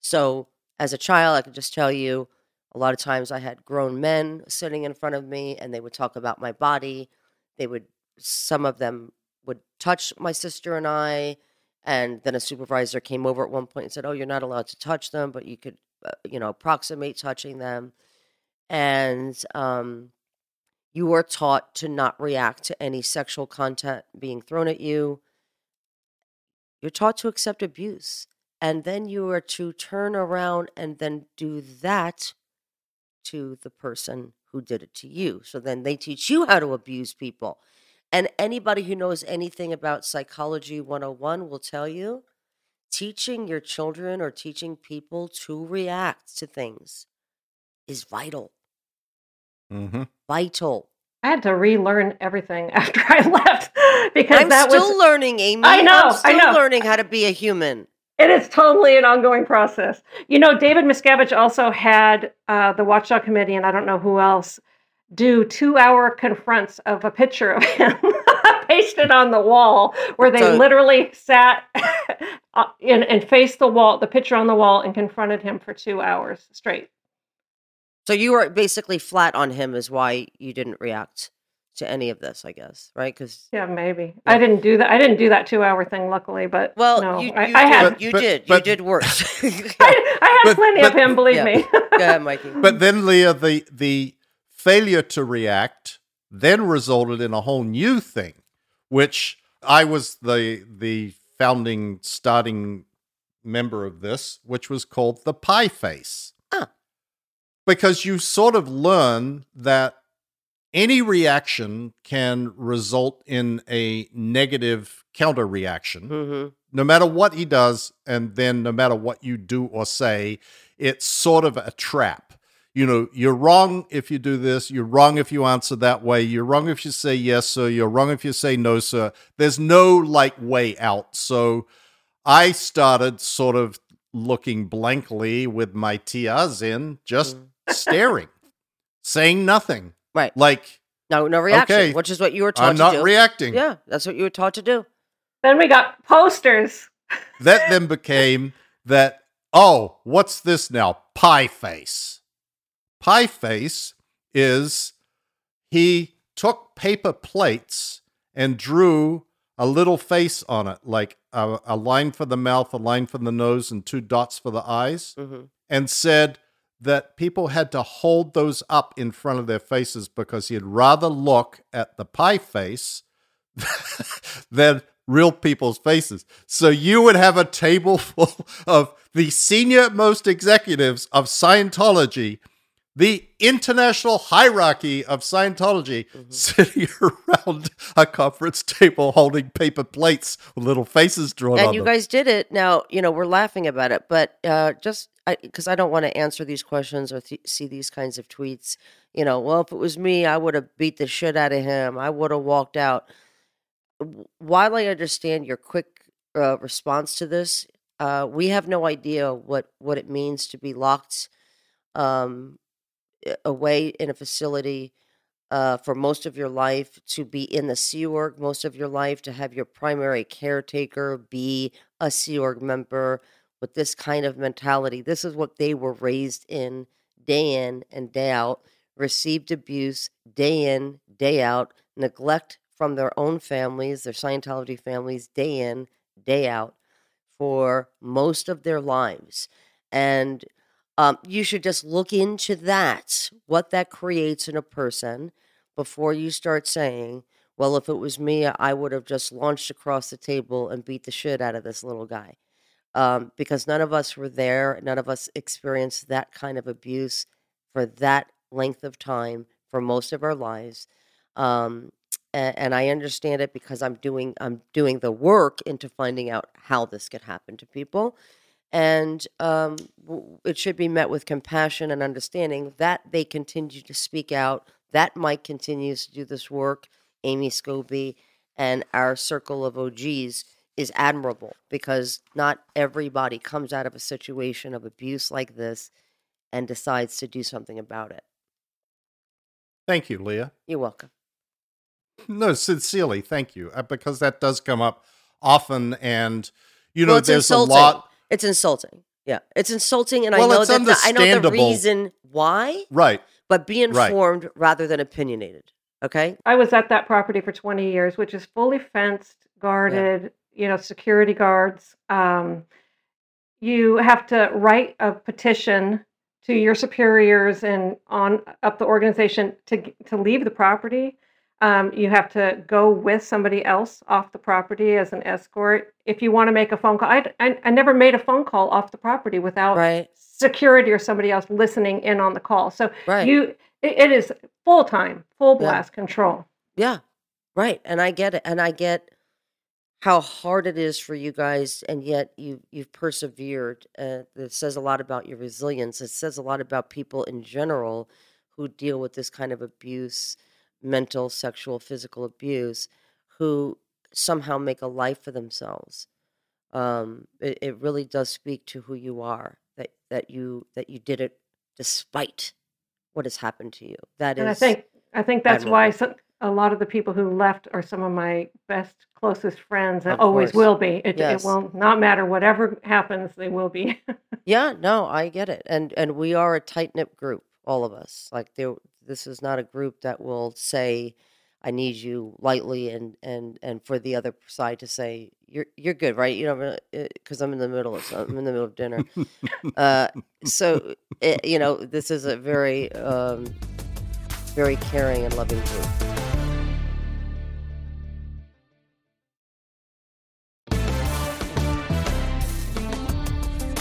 [0.00, 0.48] So,
[0.78, 2.28] as a child, I can just tell you
[2.72, 5.80] a lot of times I had grown men sitting in front of me and they
[5.80, 7.08] would talk about my body.
[7.56, 7.86] They would,
[8.18, 9.12] some of them
[9.46, 11.38] would touch my sister and I.
[11.84, 14.66] And then a supervisor came over at one point and said, Oh, you're not allowed
[14.68, 17.92] to touch them, but you could, uh, you know, approximate touching them.
[18.70, 20.10] And um,
[20.98, 25.20] you are taught to not react to any sexual content being thrown at you
[26.80, 28.26] you're taught to accept abuse.
[28.60, 32.34] And then you are to turn around and then do that
[33.24, 35.42] to the person who did it to you.
[35.44, 37.58] So then they teach you how to abuse people.
[38.10, 42.24] And anybody who knows anything about Psychology 101 will tell you
[42.90, 47.06] teaching your children or teaching people to react to things
[47.86, 48.52] is vital.
[49.70, 50.88] Hmm Vital.
[51.22, 53.74] I had to relearn everything after I left
[54.14, 55.62] because I'm that still was learning, Amy.
[55.64, 56.52] I know, I'm I know.
[56.52, 57.86] learning how to be a human.
[58.18, 60.02] it is totally an ongoing process.
[60.28, 64.18] You know, David Miscavige also had uh, the Watchdog Committee, and I don't know who
[64.20, 64.60] else,
[65.14, 67.94] do two-hour confronts of a picture of him
[68.68, 71.64] pasted on the wall, where they So- literally sat
[72.54, 75.72] uh, in, and faced the wall, the picture on the wall, and confronted him for
[75.74, 76.90] two hours straight.
[78.08, 81.30] So you were basically flat on him, is why you didn't react
[81.76, 83.14] to any of this, I guess, right?
[83.14, 84.14] Because Yeah, maybe.
[84.16, 84.32] Yeah.
[84.32, 84.90] I didn't do that.
[84.90, 87.54] I didn't do that two hour thing, luckily, but well, no, you, you I, did,
[87.54, 89.44] I had But- you but- did, you did worse.
[89.44, 91.44] I, I had But- plenty of him, believe Yeah.
[91.44, 91.66] me.
[91.70, 92.48] Go ahead, Mikey.
[92.48, 94.14] But then, Leah, the the
[94.54, 95.98] failure to react
[96.30, 98.36] then resulted in a whole new thing,
[98.88, 102.86] which I was the the founding starting
[103.44, 106.32] member of this, which was called the pie face.
[107.68, 109.94] Because you sort of learn that
[110.74, 117.92] any reaction can result in a negative counter reaction hmm no matter what he does,
[118.06, 120.38] and then no matter what you do or say,
[120.76, 122.34] it's sort of a trap.
[122.74, 126.22] You know, you're wrong if you do this, you're wrong if you answer that way,
[126.22, 129.12] you're wrong if you say yes, sir, you're wrong if you say no, sir.
[129.36, 131.16] There's no like way out.
[131.16, 131.66] So
[132.24, 133.80] I started sort of
[134.12, 137.36] looking blankly with my TRs in, just
[137.70, 138.28] staring,
[139.02, 139.94] saying nothing.
[140.14, 140.36] Right.
[140.36, 141.92] Like, No, no reaction, Okay.
[141.92, 142.82] which is what you were taught to do.
[142.82, 143.02] I'm to not do.
[143.02, 143.54] reacting.
[143.54, 144.84] Yeah, that's what you were taught to do.
[145.42, 146.88] Then we got posters.
[147.40, 148.52] that then became
[148.84, 149.20] that
[149.54, 152.20] oh what's this now pie face
[153.00, 153.94] pie face
[154.34, 154.92] is
[155.70, 158.02] he took paper plates
[158.34, 159.24] and drew
[159.56, 163.16] a little face on it like a, a line for the mouth a line for
[163.16, 166.38] the nose and two dots for the eyes hmm and said
[166.80, 171.08] that people had to hold those up in front of their faces because he'd rather
[171.08, 173.02] look at the pie face
[174.50, 176.24] than real people's faces.
[176.46, 182.38] So you would have a table full of the senior most executives of Scientology,
[182.98, 186.32] the international hierarchy of Scientology, Mhm.
[186.32, 191.86] sitting around a conference table holding paper plates with little faces drawn and you them.
[191.94, 192.50] guys did it.
[192.50, 195.10] Now you know we're laughing about it, but uh, just
[195.42, 198.76] because I, don't want to answer these questions or th- see these kinds of tweets.
[199.14, 201.62] You know, well, if it was me, I would have beat the shit out of
[201.62, 201.98] him.
[201.98, 203.04] I would have walked out.
[204.38, 205.86] While I understand your quick
[206.34, 207.66] uh, response to this,
[208.00, 211.28] uh, we have no idea what what it means to be locked
[211.94, 212.58] um,
[213.44, 214.92] away in a facility
[215.50, 218.88] uh, for most of your life, to be in the Sea Org most of your
[218.88, 223.22] life, to have your primary caretaker be a Sea Org member
[223.60, 225.00] with this kind of mentality.
[225.00, 226.86] This is what they were raised in
[227.24, 228.60] day in and day out,
[228.96, 235.60] received abuse day in, day out, neglect from their own families, their Scientology families, day
[235.60, 235.88] in,
[236.24, 236.74] day out
[237.36, 239.48] for most of their lives.
[239.90, 240.44] And
[240.98, 245.30] um, you should just look into that, what that creates in a person,
[245.76, 247.22] before you start saying,
[247.56, 251.04] well, if it was me, I would have just launched across the table and beat
[251.04, 252.34] the shit out of this little guy.
[252.96, 257.26] Um, because none of us were there, none of us experienced that kind of abuse
[257.72, 260.88] for that length of time for most of our lives.
[261.36, 261.90] Um,
[262.34, 266.48] and, and I understand it because I'm doing I'm doing the work into finding out
[266.54, 268.16] how this could happen to people
[268.72, 269.76] and um,
[270.44, 274.68] it should be met with compassion and understanding that they continue to speak out.
[274.92, 276.88] That Mike continues to do this work,
[277.24, 278.16] Amy Scobee,
[278.56, 280.44] and our circle of OGs
[280.76, 285.90] is admirable because not everybody comes out of a situation of abuse like this
[286.52, 288.22] and decides to do something about it.
[289.86, 290.52] Thank you, Leah.
[290.66, 291.10] You're welcome.
[292.26, 295.04] No, sincerely, thank you, uh, because that does come up
[295.40, 296.50] often, and
[296.94, 297.76] you know, well, there's insulting.
[297.76, 298.07] a lot.
[298.30, 299.02] It's insulting.
[299.26, 302.84] Yeah, it's insulting, and Well, I know it's that the, I know the reason why,
[302.90, 303.20] Right.
[303.48, 304.10] but be Right.
[304.10, 305.72] informed rather than opinionated.
[306.02, 306.36] Okay.
[306.46, 310.76] I was at that property for 20 years, which is fully fenced, guarded, you know,
[310.76, 311.94] security guards.
[312.08, 312.64] Um,
[313.60, 316.04] you have to write a petition
[316.44, 321.18] to your superiors and on up the organization to to leave the property.
[321.60, 325.92] Um, you have to go with somebody else off the property as an escort.
[326.06, 328.44] If you want to make a phone call, I, I, I never made a phone
[328.44, 330.08] call off the property without Right.
[330.14, 332.70] security or somebody else listening in on the call.
[332.70, 333.26] So Right.
[333.26, 334.32] you, it, it is
[334.64, 335.66] full time, full Yeah.
[335.66, 336.44] blast control.
[336.76, 336.98] Yeah,
[337.56, 337.80] right.
[337.84, 338.42] And I get it.
[338.44, 339.08] And I get
[340.02, 343.84] how hard it is for you guys, and yet you you've persevered.
[343.98, 346.00] Uh, it says a lot about your resilience.
[346.00, 348.08] It says a lot about people in general
[348.50, 350.36] who deal with this kind of abuse,
[350.82, 352.88] mental, sexual, physical abuse,
[353.38, 353.78] who
[354.12, 356.06] somehow make a life for themselves.
[356.72, 359.58] Um, it, it really does speak to who you are.
[359.76, 361.38] That that you that you did it
[361.76, 362.52] despite
[363.14, 363.96] what has happened to you.
[364.18, 364.40] That is.
[364.42, 365.72] And I think I think that's admirable.
[365.72, 369.58] why some, a lot of the people who left are some of my best, closest
[369.60, 371.00] friends, and always will be.
[371.04, 371.42] It, Yes.
[371.42, 374.00] it will not matter whatever happens; they will be.
[374.44, 375.62] Yeah, no, I get it.
[375.66, 378.30] And and we are a tight knit group, all of us.
[378.32, 378.74] Like there
[379.08, 381.16] this is not a group that will say
[381.60, 385.94] I need you lightly, and and and for the other side to say you're you're
[385.94, 386.36] good, right?
[386.36, 389.04] You know, because I'm in the middle of something, I'm in the middle of dinner.
[389.76, 390.08] uh,
[390.44, 393.46] so it, you know, this is a very um,
[394.54, 395.86] very caring and loving group.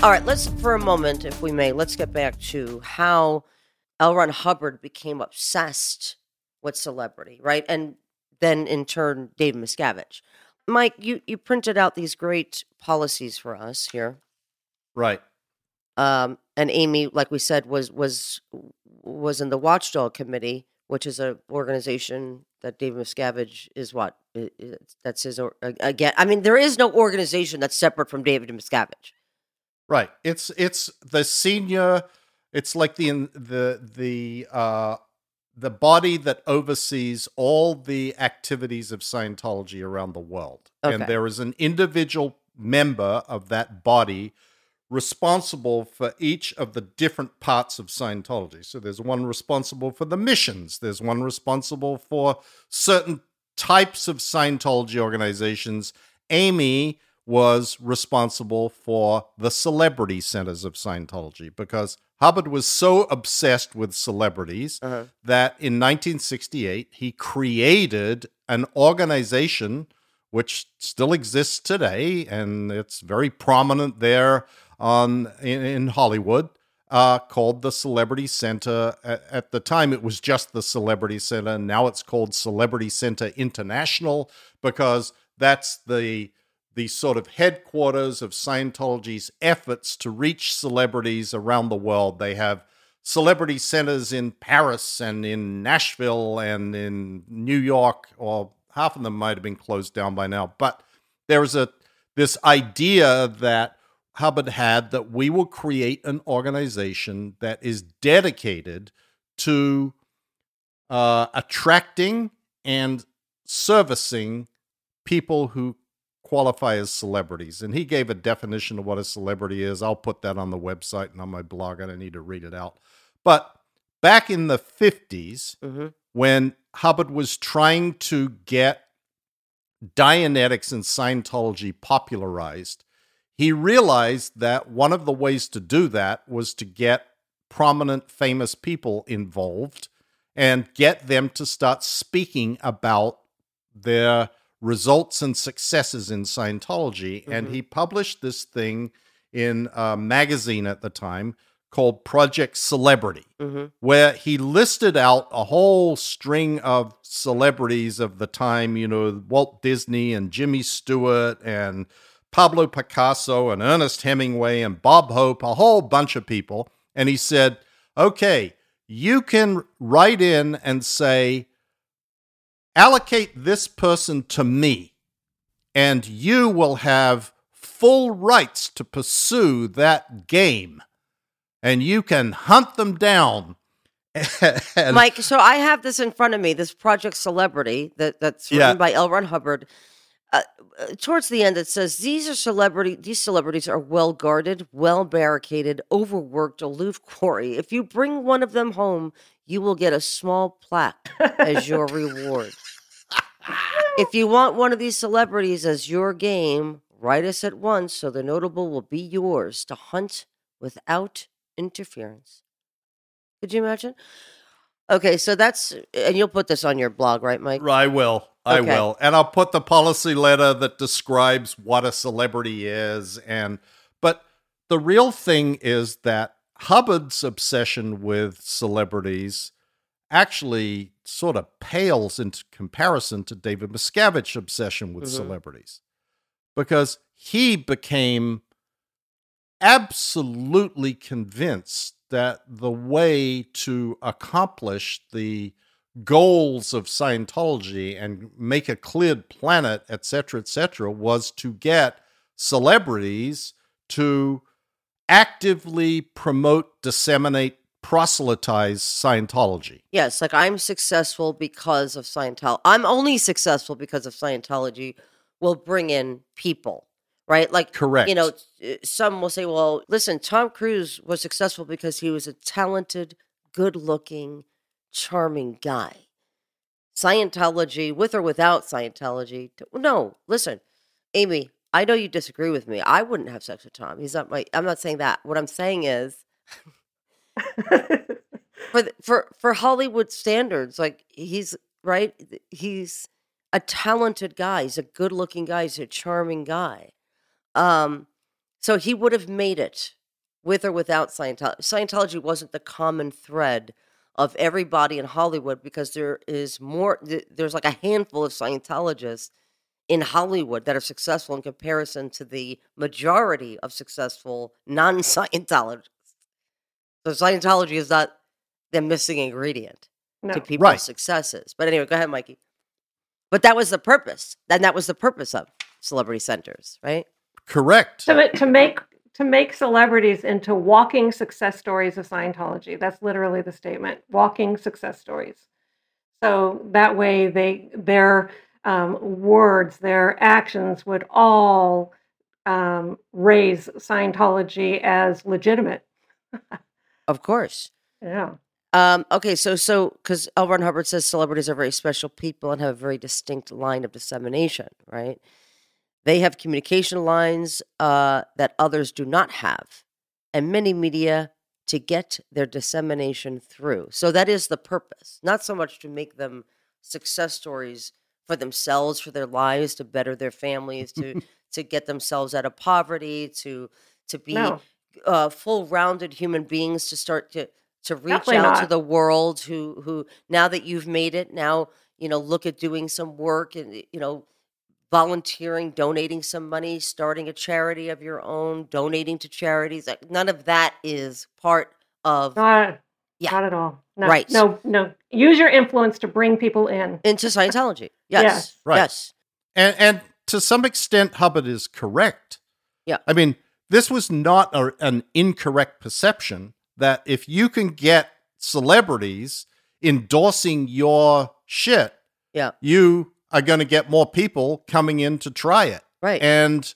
[0.02, 3.44] All right, let's for a moment, if we may, let's get back to how
[4.00, 4.16] L.
[4.16, 6.18] Ron Hubbard became obsessed
[6.62, 7.66] with celebrity, right?
[7.68, 7.96] And
[8.40, 10.22] then in turn, David Miscavige.
[10.68, 14.18] Mike, you, you printed out these great policies for us here.
[14.96, 15.22] Right.
[15.96, 18.42] Um, and Amy, like we said, was was
[19.02, 24.18] was in the Watchdog Committee, which is an organization that David Miscavige is what
[25.04, 26.14] that's his again.
[26.18, 29.14] I mean, there is no organization that's separate from David Miscavige.
[29.90, 30.10] Right.
[30.24, 32.04] It's it's the senior.
[32.58, 34.96] It's like the the the uh,
[35.56, 40.96] the body that oversees all the activities of Scientology around the world, okay.
[40.96, 44.34] and there is an individual member of that body
[44.90, 48.66] responsible for each of the different parts of Scientology.
[48.66, 50.80] So there's one responsible for the missions.
[50.80, 52.40] There's one responsible for
[52.70, 53.22] certain
[53.56, 55.94] types of Scientology organizations.
[56.32, 63.94] Amy was responsible for the celebrity centers of Scientology because Hubbard was so obsessed with
[63.94, 65.06] celebrities uh-huh.
[65.24, 69.88] that in 1968 he created an organization
[70.32, 74.46] which still exists today and it's very prominent there
[74.80, 76.50] on in, in Hollywood
[76.90, 78.96] uh, called the Celebrity Center.
[79.04, 81.58] At, at, the time, it was just the Celebrity Center.
[81.58, 86.32] Now it's called Celebrity Center International because that's the
[86.78, 92.20] the sort of headquarters of Scientology's efforts to reach celebrities around the world.
[92.20, 92.64] They have
[93.02, 99.18] celebrity centers in Paris and in Nashville and in New York, or half of them
[99.18, 100.54] might have been closed down by now.
[100.60, 100.84] But
[101.28, 101.70] there was a
[102.16, 103.78] this idea that
[104.14, 108.92] Hubbard had that we will create an organization that is dedicated
[109.40, 109.96] to
[110.92, 112.30] uh, attracting
[112.64, 113.04] and
[113.46, 114.48] servicing
[115.06, 115.76] people who
[116.28, 117.62] qualify as celebrities.
[117.62, 119.82] And he gave a definition of what a celebrity is.
[119.82, 121.82] I'll put that on the website and on my blog.
[121.82, 122.80] I don't need to read it out.
[123.24, 123.56] But
[124.02, 125.88] back in the 50s, mm-hmm.
[126.14, 128.84] when Hubbard was trying to get
[129.96, 132.84] Dianetics and Scientology popularized,
[133.38, 137.06] he realized that one of the ways to do that was to get
[137.50, 139.90] prominent, famous people involved
[140.36, 143.20] and get them to start speaking about
[143.74, 144.30] their
[144.62, 147.22] results and successes in Scientology.
[147.22, 147.32] Mm-hmm.
[147.32, 148.92] And he published this thing
[149.34, 151.36] in a magazine at the time
[151.70, 153.66] called Project Celebrity, mm-hmm.
[153.82, 159.62] where he listed out a whole string of celebrities of the time, you know, Walt
[159.62, 161.86] Disney and Jimmy Stewart and
[162.32, 166.70] Pablo Picasso and Ernest Hemingway and Bob Hope, a whole bunch of people.
[166.96, 167.58] And he said,
[167.98, 168.54] okay,
[168.88, 171.48] you can write in and say,
[172.78, 174.94] allocate this person to me,
[175.76, 180.82] and you will have full rights to pursue that game,
[181.62, 183.56] and you can hunt them down.
[184.76, 188.52] and, Mike, so I have this in front of me, this Project Celebrity that, that's
[188.52, 188.74] written yeah.
[188.76, 189.10] by L.
[189.10, 189.68] Ron Hubbard.
[190.34, 190.42] Uh,
[190.80, 192.96] uh, towards the end, it says these are celebrity.
[192.96, 197.56] These celebrities are well guarded, well barricaded, overworked, aloof quarry.
[197.56, 199.14] If you bring one of them home,
[199.48, 202.52] you will get a small plaque as your reward.
[203.98, 208.12] if you want one of these celebrities as your game, write us at once so
[208.12, 210.26] the notable will be yours to hunt
[210.60, 212.44] without interference.
[213.42, 213.96] Could you imagine?
[214.90, 217.62] Okay, so that's and you'll put this on your blog, right, Mike?
[217.68, 218.28] I will.
[218.46, 218.68] I okay.
[218.68, 218.98] will.
[219.02, 223.60] And I'll put the policy letter that describes what a celebrity is and
[224.02, 224.24] but
[224.70, 229.52] the real thing is that Hubbard's obsession with celebrities
[230.10, 235.16] actually sort of pales into comparison to David Miscavige's obsession with mm-hmm.
[235.16, 235.82] celebrities
[236.56, 238.42] because he became
[239.60, 245.54] absolutely convinced that the way to accomplish the
[246.04, 252.00] goals of Scientology and make a cleared planet, etc., etc., was to get
[252.36, 253.54] celebrities
[253.90, 254.42] to
[255.10, 259.82] actively promote, disseminate, proselytize Scientology.
[259.92, 262.60] Yes, like I'm successful because of Scientology.
[262.66, 264.96] I'm only successful because of Scientology
[265.40, 266.88] will bring in people,
[267.28, 267.52] right?
[267.52, 268.10] Like correct.
[268.10, 268.32] You know,
[268.64, 273.16] uh, some will say, "Well, listen, Tom Cruise was successful because he was a talented,
[273.54, 274.44] good-looking,
[274.92, 276.08] charming guy."
[276.96, 279.52] Scientology, with or without Scientology.
[279.72, 280.62] No, listen,
[281.14, 282.82] Amy, I know you disagree with me.
[282.82, 284.00] I wouldn't have sex with Tom.
[284.00, 284.46] He's not my.
[284.54, 285.20] I'm not saying that.
[285.24, 286.24] What I'm saying is,
[288.72, 292.14] for the, for for Hollywood standards, like he's right.
[292.50, 293.08] He's
[293.54, 294.64] a talented guy.
[294.64, 295.64] He's a good-looking guy.
[295.64, 296.92] He's a charming guy.
[297.56, 298.08] Um,
[298.60, 299.94] so he would have made it
[300.44, 301.60] with or without Scientology.
[301.60, 303.74] Scientology wasn't the common thread
[304.16, 307.00] of everybody in Hollywood because there is more.
[307.30, 309.32] There's like a handful of Scientologists
[309.88, 315.90] in Hollywood that are successful in comparison to the majority of successful non-Scientologists.
[317.06, 318.12] So Scientology is not
[318.72, 319.88] the missing ingredient
[320.24, 320.34] no.
[320.34, 320.82] to people's Right.
[320.82, 321.56] successes.
[321.58, 322.38] But anyway, go ahead, Mikey.
[323.32, 324.36] But that was the purpose.
[324.50, 325.48] And that was the purpose of
[325.80, 327.06] celebrity centers, right?
[327.46, 328.06] Correct.
[328.06, 328.80] to, to make
[329.14, 332.80] to make celebrities into walking success stories of Scientology.
[332.80, 334.02] That's literally the statement.
[334.12, 335.38] Walking success stories.
[336.24, 338.30] So that way, they their
[338.68, 341.94] um, words, their actions would all
[342.46, 345.84] um, raise Scientology as legitimate.
[347.08, 347.72] Of course.
[348.00, 348.34] Yeah.
[348.74, 350.48] Um, okay, so so because L.
[350.48, 353.92] Ron Hubbard says celebrities are very special people and have a very distinct line of
[353.92, 355.20] dissemination, right?
[356.06, 359.84] They have communication lines uh, that others do not have,
[360.32, 361.32] and many media
[361.66, 363.88] to get their dissemination through.
[363.90, 366.44] So that is the purpose, not so much to make them
[366.82, 367.94] success stories
[368.28, 371.22] for themselves, for their lives, to better their families, to
[371.54, 373.70] to get themselves out of poverty, to
[374.10, 374.62] to be No.
[375.06, 377.48] uh, full-rounded human beings to start to
[377.84, 381.70] to reach Definitely out to the world who who now that you've made it now
[381.98, 384.26] you know look at doing some work and you know
[384.92, 390.30] volunteering donating some money starting a charity of your own donating to charities like none
[390.30, 391.74] of that is part
[392.06, 392.80] of Not,
[393.20, 393.32] Yeah.
[393.32, 393.84] not at all.
[393.98, 394.30] No, Right.
[394.30, 394.92] No, no.
[395.12, 397.00] Use your influence to bring people in.
[397.04, 398.54] into Scientology yes Yes.
[398.66, 398.78] Right.
[398.78, 399.14] yes
[399.56, 402.40] And and to some extent, Hubbard is correct.
[402.86, 402.98] Yeah.
[403.08, 403.38] I mean,
[403.70, 409.46] this was not a, an incorrect perception that if you can get celebrities
[409.82, 411.94] endorsing your shit,
[412.34, 412.52] Yeah.
[412.62, 415.82] you are going to get more people coming in to try it.
[416.02, 416.74] right And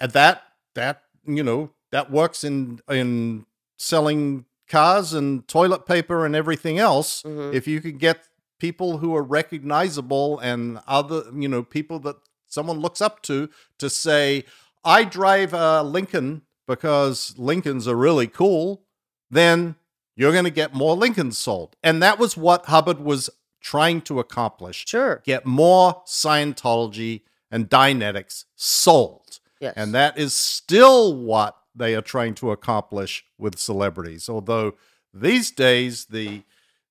[0.00, 0.42] at that
[0.74, 3.44] that you know that works in in
[3.78, 7.22] selling cars and toilet paper and everything else.
[7.22, 7.52] Mhm.
[7.54, 8.26] If you can get
[8.62, 12.14] people who are recognizable and other you know people that
[12.46, 14.44] someone looks up to to say
[14.84, 18.84] I drive a Lincoln because Lincolns are really cool,
[19.28, 19.74] then
[20.14, 21.74] you're going to get more Lincolns sold.
[21.82, 28.44] And that was what Hubbard was trying to accomplish sure get more Scientology and Dianetics
[28.54, 29.40] sold.
[29.60, 34.28] yes And that is still what they are trying to accomplish with celebrities.
[34.28, 34.74] Although
[35.12, 36.44] these days the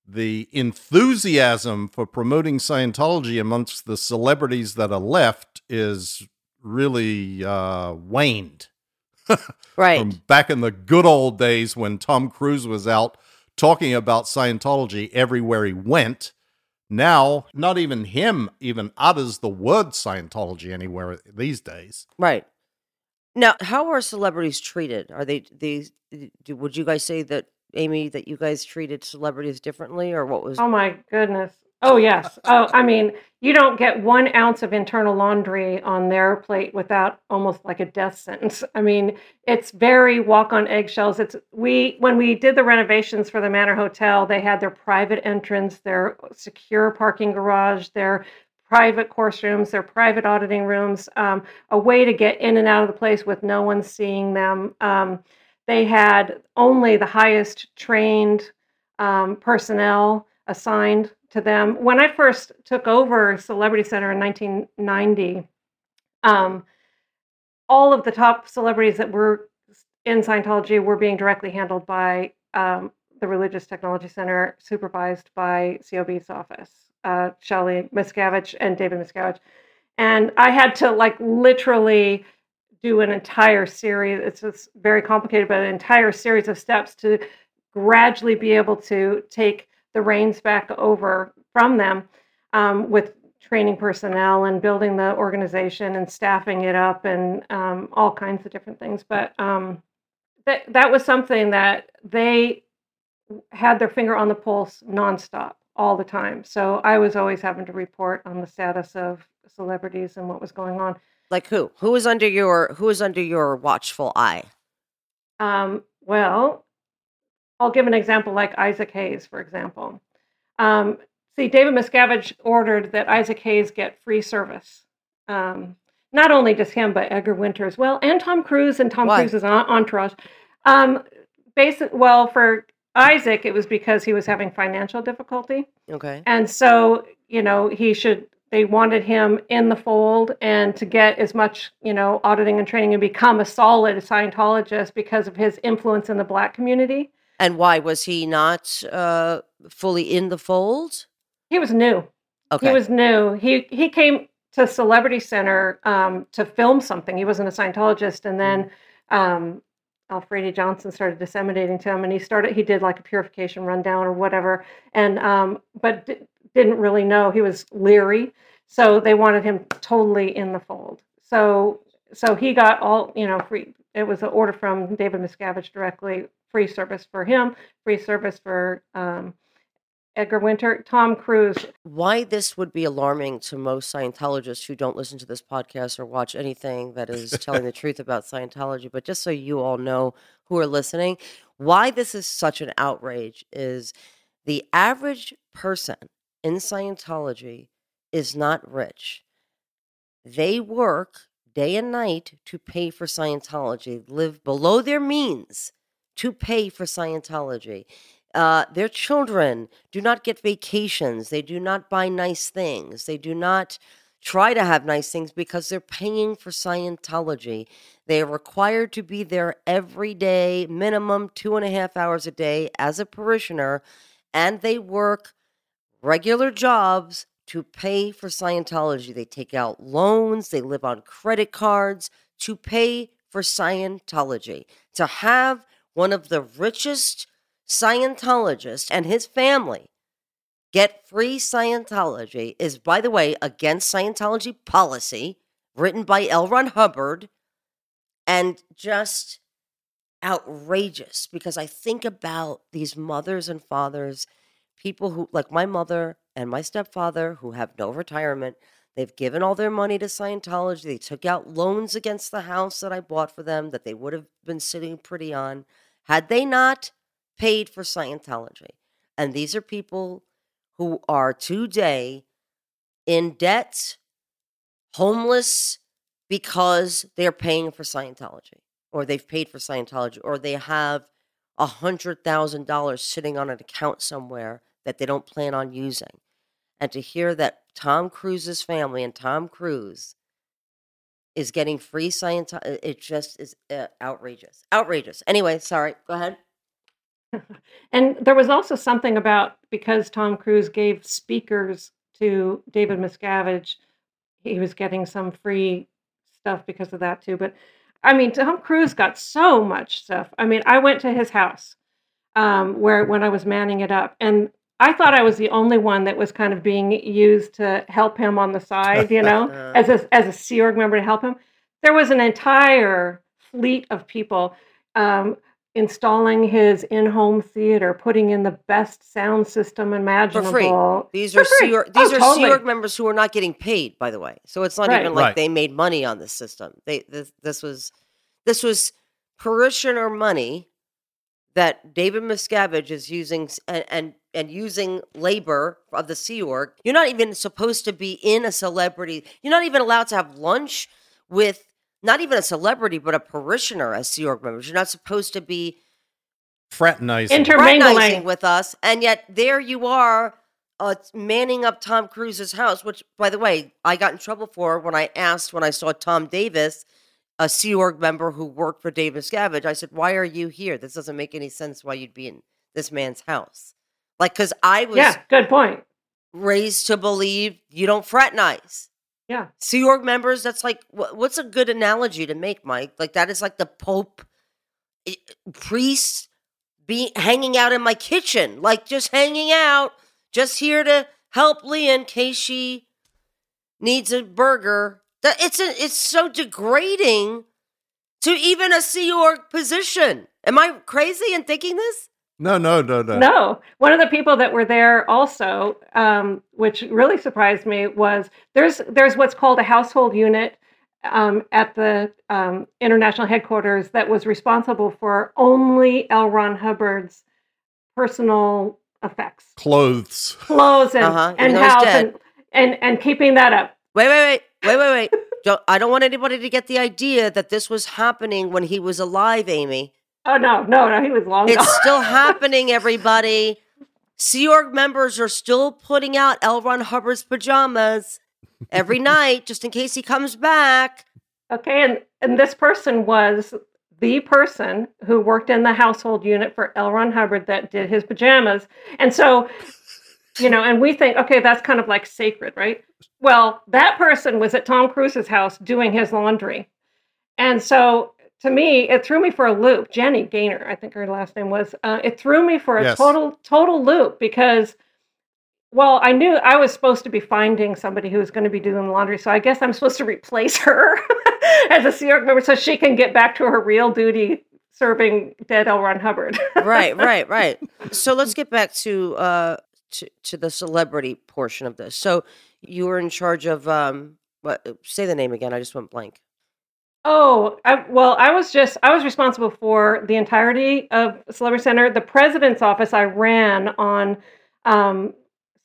[0.08, 6.28] the enthusiasm for promoting Scientology amongst the celebrities that are left is
[6.62, 8.68] really uh, waned
[9.76, 13.18] right from back in the good old days when Tom Cruise was out
[13.56, 16.34] talking about Scientology everywhere he went.
[16.90, 22.06] Now, not even him even utters the word Scientology anywhere these days.
[22.18, 22.46] Right.
[23.34, 25.10] Now, how are celebrities treated?
[25.12, 25.46] Are they
[26.44, 30.44] do, would you guys say that Amy that you guys treated celebrities differently or what
[30.44, 31.54] was Oh my goodness.
[31.84, 32.38] Oh yes.
[32.46, 37.22] Oh, I mean, you don't get one ounce of internal laundry on their plate without
[37.28, 38.64] almost like a death sentence.
[38.76, 41.20] I mean, it's very walk on eggshells.
[41.20, 45.26] It's we when we did the renovations for the Manor Hotel, they had their private
[45.26, 48.26] entrance, their secure parking garage, their
[48.70, 52.84] private course rooms, their private auditing rooms, um, a way to get in and out
[52.84, 54.76] of the place with no one seeing them.
[54.80, 55.20] Um,
[55.72, 58.52] they had only the highest trained
[59.00, 61.82] um, personnel assigned to them.
[61.82, 65.48] When I first took over Celebrity Center in 1990,
[66.24, 66.66] um,
[67.70, 69.48] all of the top celebrities that were
[70.04, 76.30] in Scientology were being directly handled by um, the Religious Technology Center, supervised by COB's
[76.30, 76.70] office,
[77.06, 79.40] uh, Shelley Miscavige and David Miscavige.
[79.98, 82.26] And I had to like literally
[82.84, 84.22] do an entire series.
[84.44, 87.20] It's very complicated, but an entire series of steps to
[87.74, 92.04] gradually be able to take the reins back over from them
[92.54, 98.12] um, with training personnel and building the organization and staffing it up and um, all
[98.12, 99.04] kinds of different things.
[99.08, 99.82] But um,
[100.46, 102.64] that that was something that they
[103.52, 106.44] had their finger on the pulse nonstop all the time.
[106.44, 110.52] So I was always having to report on the status of celebrities and what was
[110.52, 110.96] going on.
[111.32, 111.72] Like who?
[111.78, 114.44] Who is under your who is under your watchful eye?
[115.40, 116.66] Um, well,
[117.60, 120.02] I'll give an example like Isaac Hayes, for example.
[120.60, 120.98] Um,
[121.36, 124.84] see, David Miscavige ordered that Isaac Hayes get free service.
[125.28, 125.78] Um,
[126.14, 129.22] not only just him, but Edgar Winter as well, and Tom Cruise and Tom Why?
[129.22, 130.14] Cruise's entourage.
[130.66, 131.04] Um,
[131.56, 132.66] basic, well, for
[132.96, 135.70] Isaac, it was because he was having financial difficulty.
[135.90, 136.22] Okay.
[136.26, 141.18] And so, you know, he should, they wanted him in the fold and to get
[141.18, 145.60] as much, you know, auditing and training and become a solid Scientologist because of his
[145.64, 147.12] influence in the black community.
[147.40, 151.08] And why was he not uh, fully in the fold?
[151.50, 152.04] He was new.
[152.52, 152.68] Okay.
[152.68, 153.34] He was new.
[153.34, 157.18] He he came to Celebrity Center um, to film something.
[157.18, 158.70] He wasn't a Scientologist, and then
[159.10, 159.62] um,
[160.12, 162.54] Alfreddie Johnson started disseminating to him, and he started.
[162.54, 167.32] He did like a purification rundown or whatever, and um, but didn't really know.
[167.32, 168.34] He was leery,
[168.68, 171.02] so they wanted him totally in the fold.
[171.22, 171.82] So
[172.14, 173.74] so he got all you know free.
[173.94, 178.84] It was an order from David Miscavige directly, free service for him, free service for
[178.94, 179.34] um,
[180.16, 181.58] Edgar Winter, Tom Cruise.
[181.84, 186.06] why this would be alarming to most Scientologists who don't listen to this podcast or
[186.06, 190.14] watch anything that is telling the truth about Scientology, but just so you all know
[190.46, 191.18] who are listening,
[191.58, 193.94] why this is such an outrage is
[194.46, 195.96] the average person
[196.44, 197.68] in Scientology
[198.12, 199.24] is not rich.
[200.26, 201.22] They work
[201.54, 205.72] day and night to pay for Scientology, live below their means
[206.18, 207.86] to pay for Scientology.
[208.34, 211.30] Uh, their children do not get vacations.
[211.30, 213.06] They do not buy nice things.
[213.06, 213.78] They do not
[214.22, 217.68] try to have nice things because they're paying for Scientology.
[218.06, 222.32] They are required to be there every day, minimum two and a half hours a
[222.32, 223.82] day as a parishioner,
[224.34, 225.34] and they work
[226.02, 229.14] regular jobs to pay for Scientology.
[229.14, 234.66] They take out loans, they live on credit cards to pay for Scientology.
[234.96, 237.28] To have one of the richest
[237.68, 239.92] Scientologists and his family
[240.74, 245.38] get free Scientology is, by the way, against Scientology policy
[245.76, 246.48] written by L.
[246.48, 247.30] Ron Hubbard
[248.28, 249.40] and just
[250.24, 254.28] outrageous because I think about these mothers and fathers,
[254.82, 258.56] people who, like my mother and my stepfather, who have no retirement.
[258.96, 260.82] They've given all their money to Scientology.
[260.82, 264.14] They took out loans against the house that I bought for them that they would
[264.14, 265.66] have been sitting pretty on
[266.06, 266.92] had they not
[267.38, 268.72] paid for Scientology.
[269.18, 270.24] And these are people
[270.78, 272.26] who are today
[273.06, 273.98] in debt,
[274.96, 275.78] homeless,
[276.28, 278.60] because they're paying for Scientology,
[278.92, 281.06] or they've paid for Scientology, or they have
[281.58, 286.20] a hundred thousand dollars sitting on an account somewhere that they don't plan on using.
[286.80, 290.16] And to hear that Tom Cruise's family and Tom Cruise
[291.36, 294.64] is getting free science, it just is uh, outrageous.
[294.74, 295.24] Outrageous.
[295.28, 295.96] Anyway, sorry.
[296.08, 296.38] Go ahead.
[297.94, 303.76] And there was also something about because Tom Cruise gave speakers to David Miscavige,
[304.44, 305.88] he was getting some free
[306.40, 307.38] stuff because of that too.
[307.38, 307.56] But
[308.04, 310.30] I mean, Tom Cruise got so much stuff.
[310.38, 311.76] I mean, I went to his house
[312.36, 314.50] um, where when I was manning it up, and
[314.82, 318.18] I thought I was the only one that was kind of being used to help
[318.18, 321.22] him on the side, you know, as a as a Sea Org member to help
[321.22, 321.36] him.
[321.84, 323.22] There was an entire
[323.52, 324.56] fleet of people
[324.96, 325.38] um,
[325.76, 331.10] installing his in-home theater, putting in the best sound system imaginable.
[331.14, 331.68] These For are free.
[331.68, 332.46] Sea Org, Oh, these are totally.
[332.46, 334.38] Sea Org members who are not getting paid, by the way.
[334.46, 335.02] So it's not Right.
[335.02, 335.36] even like Right.
[335.36, 336.74] they made money on this system.
[336.86, 337.92] They this, this was
[338.46, 338.94] this was
[339.38, 340.70] parishioner money
[341.54, 346.72] that David Miscavige is using and, and and using labor of the Sea Org.
[346.84, 349.26] You're not even supposed to be in a celebrity.
[349.42, 350.88] You're not even allowed to have lunch
[351.30, 351.64] with
[352.04, 354.68] not even a celebrity, but a parishioner as Sea Org members.
[354.68, 355.78] You're not supposed to be
[356.72, 357.36] Fraternizing.
[357.38, 358.24] Inter- fraternizing Intermingling.
[358.24, 360.36] with us, and yet there you are,
[360.80, 362.86] uh, manning up Tom Cruise's house.
[362.86, 365.92] Which, by the way, I got in trouble for when I asked when I saw
[365.92, 366.86] Tom Davis,
[367.38, 369.66] a Sea Org member who worked for David Miscavige.
[369.66, 370.78] I said, "Why are you here?
[370.78, 371.84] This doesn't make any sense.
[371.84, 372.42] Why you'd be in
[372.74, 373.76] this man's house?"
[374.22, 375.84] Like, because I was Yeah, good point.
[376.32, 378.90] raised to believe you don't fraternize.
[379.28, 379.48] Yeah.
[379.60, 382.94] Sea Org members, that's like, wh- what's a good analogy to make, Mike?
[383.00, 384.24] Like, that is like the Pope,
[385.08, 385.16] eh,
[385.54, 386.28] priests
[386.86, 389.94] be hanging out in my kitchen, like just hanging out,
[390.32, 392.88] just here to help Leah in case she
[393.80, 395.02] needs a burger.
[395.24, 397.46] That it's a, it's so degrading
[398.22, 400.28] to even a Sea Org position.
[400.46, 402.10] Am I crazy in thinking this?
[402.42, 403.20] No, no, no, no.
[403.20, 408.32] No, one of the people that were there also, um, which really surprised me, was
[408.56, 410.58] there's there's what's called a household unit
[411.04, 416.30] um, at the um, international headquarters that was responsible for only L.
[416.32, 417.24] Ron Hubbard's
[417.96, 420.36] personal effects, Clothes.
[420.40, 422.06] clothes, and Uh-huh, and house, dead.
[422.06, 423.78] and, and and keeping that up.
[423.94, 425.22] Wait, wait, wait, wait, wait, wait.
[425.44, 428.80] Don't, I don't want anybody to get the idea that this was happening when he
[428.80, 429.92] was alive, Amy.
[430.26, 431.58] Oh no, no, no, he was long gone.
[431.58, 433.58] It's still happening, everybody.
[434.18, 436.62] Sea Org members are still putting out L.
[436.62, 438.20] Ron Hubbard's pajamas
[438.72, 441.06] every night, just in case he comes back.
[441.52, 443.54] Okay, and and this person was
[444.00, 446.92] the person who worked in the household unit for L.
[446.92, 448.68] Ron Hubbard that did his pajamas,
[449.00, 449.50] and so
[450.40, 452.84] you know, and we think, okay, that's kind of like sacred, right?
[453.20, 456.70] Well, that person was at Tom Cruise's house doing his laundry,
[457.40, 459.92] and so to me, it threw me for a loop.
[459.92, 461.74] Jenny Gaynor, I think her last name was.
[461.84, 462.98] Uh, it threw me for a Yes.
[462.98, 464.76] total total loop because.
[465.74, 468.60] Well, I knew I was supposed to be finding somebody who was going to be
[468.60, 470.98] doing the laundry, so I guess I'm supposed to replace her
[471.70, 475.34] as a Sea Org member so she can get back to her real duty serving
[475.48, 475.80] dead L.
[475.80, 476.38] Ron Hubbard.
[476.58, 477.58] Right, right, right.
[477.94, 479.58] So let's get back to uh
[479.92, 481.96] to, to the celebrity portion of this.
[481.96, 482.26] So
[482.62, 485.54] you were in charge of um what say the name again.
[485.54, 486.20] I just went blank.
[487.04, 491.92] Oh, I, well, I was just I was responsible for the entirety of Celebrity Center.
[491.92, 494.18] The president's office I ran on
[494.66, 495.14] um,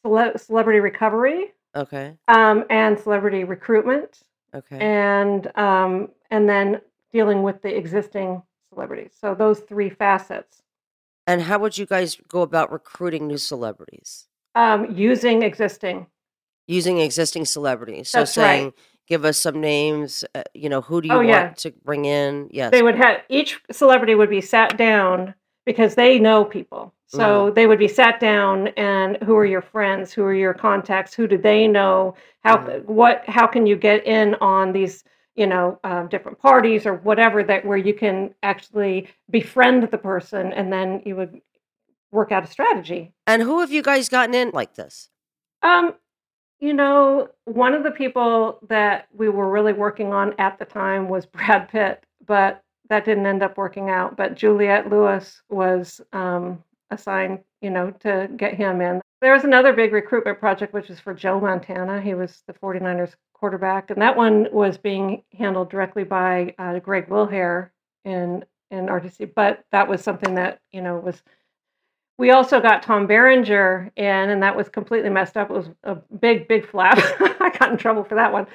[0.02, 2.16] cele- celebrity recovery Okay.
[2.28, 4.20] um, and celebrity recruitment,
[4.54, 4.78] Okay.
[4.78, 6.80] and um, and then
[7.12, 9.12] dealing with the existing celebrities.
[9.20, 10.62] So those three facets.
[11.26, 14.26] And how would you guys go about recruiting new celebrities?
[14.54, 16.06] Um, using existing.
[16.66, 18.08] Using existing celebrities.
[18.08, 18.72] So That's right.
[19.06, 20.24] Give us some names.
[20.34, 21.48] Uh, you know, who do you Oh, want yeah.
[21.50, 22.48] to bring in?
[22.50, 22.70] Yes.
[22.72, 25.34] they would have each celebrity would be sat down
[25.64, 30.12] because they know people so they would be sat down and who are your friends
[30.12, 32.84] who are your contacts who do they know how Mhm.
[32.84, 35.04] what how can you get in on these
[35.36, 40.52] you know um, different parties or whatever that where you can actually befriend the person
[40.52, 41.40] and then you would
[42.10, 45.08] work out a strategy and who have you guys gotten in like this?
[45.62, 45.94] um,
[46.60, 51.08] you know, one of the people that we were really working on at the time
[51.08, 54.16] was Brad Pitt, but that didn't end up working out.
[54.16, 59.00] But Juliette Lewis was um, assigned, you know, to get him in.
[59.20, 62.00] There was another big recruitment project, which was for Joe Montana.
[62.00, 67.08] He was the 49ers quarterback, and that one was being handled directly by uh, Greg
[67.08, 67.70] Wilhere
[68.04, 69.32] in in RTC.
[69.34, 71.22] But that was something that you know was
[72.18, 75.50] we also got Tom Berenger in, and that was completely messed up.
[75.50, 76.98] It was a big, big flap.
[77.40, 78.46] I got in trouble for that one